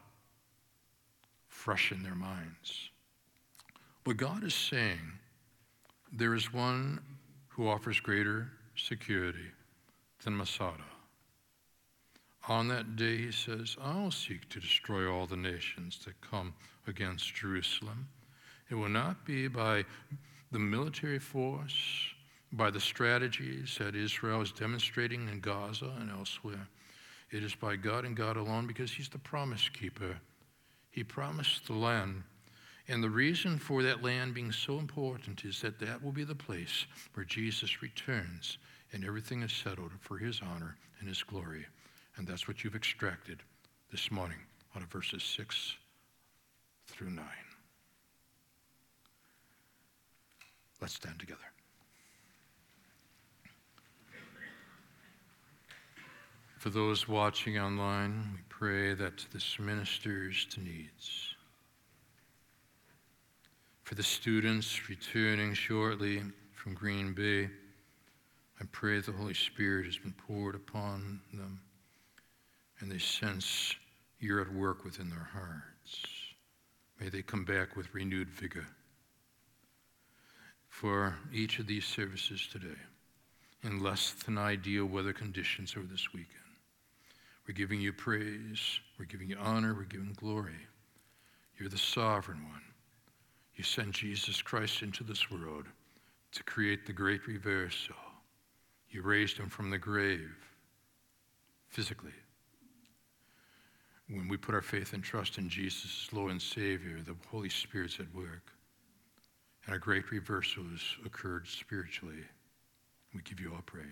fresh 1.49 1.93
in 1.93 2.03
their 2.03 2.15
minds. 2.15 2.91
What 4.05 4.17
God 4.17 4.43
is 4.43 4.55
saying, 4.55 5.13
there 6.13 6.35
is 6.35 6.53
one 6.53 7.01
who 7.49 7.69
offers 7.69 8.01
greater 8.01 8.49
security 8.75 9.51
than 10.25 10.37
Masada. 10.37 10.83
On 12.49 12.67
that 12.69 12.97
day, 12.97 13.19
he 13.19 13.33
says, 13.33 13.77
I'll 13.81 14.11
seek 14.11 14.49
to 14.49 14.59
destroy 14.59 15.09
all 15.09 15.27
the 15.27 15.37
nations 15.37 16.01
that 16.05 16.21
come 16.21 16.55
against 16.89 17.35
Jerusalem. 17.35 18.09
It 18.69 18.75
will 18.75 18.89
not 18.89 19.25
be 19.25 19.47
by 19.47 19.85
the 20.51 20.59
military 20.59 21.21
force, 21.21 22.13
by 22.53 22.71
the 22.71 22.81
strategies 22.81 23.77
that 23.79 23.95
Israel 23.95 24.43
is 24.43 24.53
demonstrating 24.53 25.29
in 25.29 25.41
Gaza 25.41 25.91
and 25.99 26.11
elsewhere. 26.11 26.69
It 27.31 27.43
is 27.43 27.55
by 27.55 27.77
God 27.77 28.05
and 28.05 28.15
God 28.15 28.37
alone 28.37 28.67
because 28.67 28.93
He's 28.93 29.09
the 29.09 29.19
promise 29.19 29.69
keeper. 29.71 30.19
He 30.91 31.03
promised 31.03 31.67
the 31.67 31.73
land. 31.73 32.23
And 32.89 33.03
the 33.03 33.09
reason 33.09 33.59
for 33.59 33.83
that 33.83 34.03
land 34.03 34.35
being 34.35 34.53
so 34.53 34.79
important 34.79 35.45
is 35.45 35.61
that 35.63 35.79
that 35.79 36.03
will 36.03 36.13
be 36.13 36.25
the 36.25 36.35
place 36.35 36.87
where 37.15 37.25
Jesus 37.25 37.81
returns 37.81 38.59
and 38.93 39.05
everything 39.05 39.43
is 39.43 39.53
settled 39.53 39.93
for 40.01 40.19
His 40.19 40.41
honor 40.43 40.77
and 41.01 41.09
His 41.09 41.23
glory. 41.23 41.65
And 42.17 42.27
that's 42.27 42.47
what 42.47 42.63
you've 42.63 42.77
extracted 42.77 43.43
this 43.91 44.11
morning 44.11 44.39
out 44.77 44.83
of 44.83 44.89
verses 44.89 45.23
6 45.23 45.75
through 46.89 47.11
9. 47.11 47.25
Let's 50.81 50.95
stand 50.95 51.19
together. 51.19 51.52
For 56.63 56.71
those 56.71 57.09
watching 57.09 57.59
online, 57.59 58.35
we 58.35 58.41
pray 58.49 58.95
that 58.95 59.27
this 59.33 59.59
ministers 59.59 60.47
to 60.51 60.61
needs. 60.61 61.35
For 63.83 63.97
the 63.97 64.05
students 64.05 64.89
returning 64.89 65.55
shortly 65.55 66.23
from 66.55 66.75
Green 66.75 67.15
Bay, 67.15 67.51
I 68.61 68.65
pray 68.71 69.01
the 69.01 69.11
Holy 69.11 69.35
Spirit 69.35 69.87
has 69.87 69.99
been 69.99 70.15
poured 70.29 70.55
upon 70.55 71.19
them 71.35 71.59
and 72.79 72.93
they 72.93 72.99
sense 72.99 73.75
you're 74.21 74.41
at 74.41 74.53
work 74.53 74.85
within 74.85 75.11
their 75.11 75.29
hearts. 75.33 76.07
May 77.01 77.09
they 77.09 77.23
come 77.23 77.45
back 77.45 77.75
with 77.75 77.93
renewed 77.93 78.31
vigor 78.31 78.69
for 80.69 81.17
each 81.33 81.59
of 81.59 81.67
these 81.67 81.87
services 81.87 82.47
today 82.53 82.79
in 83.65 83.83
less 83.83 84.13
than 84.13 84.39
ideal 84.39 84.87
weather 84.87 85.13
conditions 85.13 85.75
over 85.77 85.89
this 85.89 86.13
weekend. 86.13 86.42
We're 87.47 87.55
giving 87.55 87.81
you 87.81 87.93
praise, 87.93 88.81
we're 88.99 89.05
giving 89.05 89.29
you 89.29 89.37
honor, 89.41 89.75
we're 89.75 89.85
giving 89.85 90.15
glory. 90.17 90.59
You're 91.59 91.69
the 91.69 91.79
sovereign 91.79 92.43
one. 92.45 92.63
You 93.57 93.65
sent 93.65 93.93
Jesus 93.93 94.41
Christ 94.41 94.83
into 94.83 95.05
this 95.05 95.31
world 95.31 95.67
to 96.33 96.43
create 96.45 96.87
the 96.87 96.93
great 96.93 97.27
reversal, 97.27 97.95
You 98.89 99.03
raised 99.03 99.37
him 99.37 99.49
from 99.49 99.71
the 99.71 99.79
grave, 99.79 100.35
physically. 101.69 102.13
When 104.09 104.29
we 104.29 104.37
put 104.37 104.55
our 104.55 104.63
faith 104.63 104.93
and 104.93 105.03
trust 105.03 105.39
in 105.39 105.49
Jesus 105.49 106.07
as 106.07 106.13
Lord 106.13 106.31
and 106.31 106.43
Savior, 106.43 107.01
the 107.05 107.17
Holy 107.31 107.49
Spirit's 107.49 107.99
at 108.01 108.15
work. 108.15 108.53
And 109.67 109.75
a 109.75 109.79
great 109.79 110.11
reversal 110.11 110.65
has 110.65 110.83
occurred 111.07 111.47
spiritually. 111.47 112.25
We 113.15 113.23
give 113.23 113.41
you 113.41 113.53
all 113.55 113.63
praise. 113.65 113.85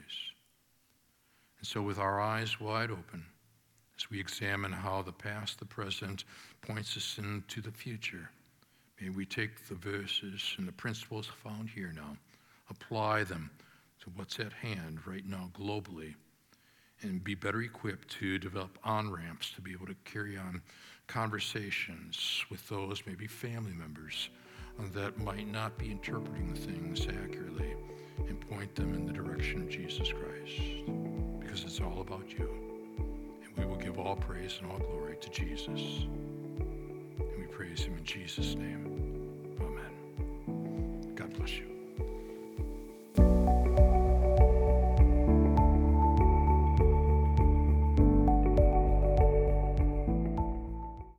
And 1.58 1.66
so, 1.66 1.80
with 1.80 1.98
our 1.98 2.20
eyes 2.20 2.58
wide 2.58 2.90
open, 2.90 3.24
as 4.00 4.10
we 4.10 4.18
examine 4.18 4.72
how 4.72 5.02
the 5.02 5.12
past, 5.12 5.58
the 5.58 5.64
present 5.64 6.24
points 6.62 6.96
us 6.96 7.18
into 7.18 7.60
the 7.60 7.70
future, 7.70 8.30
may 9.00 9.10
we 9.10 9.26
take 9.26 9.66
the 9.68 9.74
verses 9.74 10.54
and 10.56 10.66
the 10.66 10.72
principles 10.72 11.26
found 11.26 11.68
here 11.68 11.92
now, 11.94 12.16
apply 12.70 13.24
them 13.24 13.50
to 14.00 14.10
what's 14.16 14.40
at 14.40 14.52
hand 14.52 14.98
right 15.06 15.26
now 15.26 15.50
globally, 15.58 16.14
and 17.02 17.22
be 17.22 17.34
better 17.34 17.60
equipped 17.60 18.08
to 18.08 18.38
develop 18.38 18.78
on 18.84 19.10
ramps 19.10 19.50
to 19.52 19.60
be 19.60 19.72
able 19.72 19.86
to 19.86 19.96
carry 20.04 20.38
on 20.38 20.62
conversations 21.06 22.44
with 22.50 22.66
those, 22.68 23.02
maybe 23.06 23.26
family 23.26 23.72
members, 23.72 24.30
that 24.94 25.18
might 25.18 25.46
not 25.46 25.76
be 25.76 25.90
interpreting 25.90 26.54
things 26.54 27.06
accurately 27.06 27.74
and 28.28 28.40
point 28.48 28.74
them 28.74 28.94
in 28.94 29.04
the 29.04 29.12
direction 29.12 29.60
of 29.60 29.68
Jesus 29.68 30.10
Christ 30.10 30.86
because 31.38 31.64
it's 31.64 31.80
all 31.80 32.00
about 32.00 32.30
you. 32.30 32.69
And 33.56 33.58
we 33.58 33.66
will 33.66 33.76
give 33.76 33.98
all 33.98 34.16
praise 34.16 34.58
and 34.62 34.70
all 34.70 34.78
glory 34.78 35.16
to 35.20 35.30
Jesus. 35.30 36.06
And 37.18 37.38
we 37.38 37.44
praise 37.46 37.80
him 37.80 37.96
in 37.96 38.04
Jesus' 38.04 38.54
name. 38.54 39.56
Amen. 39.60 41.12
God 41.14 41.32
bless 41.34 41.52
you. 41.52 41.79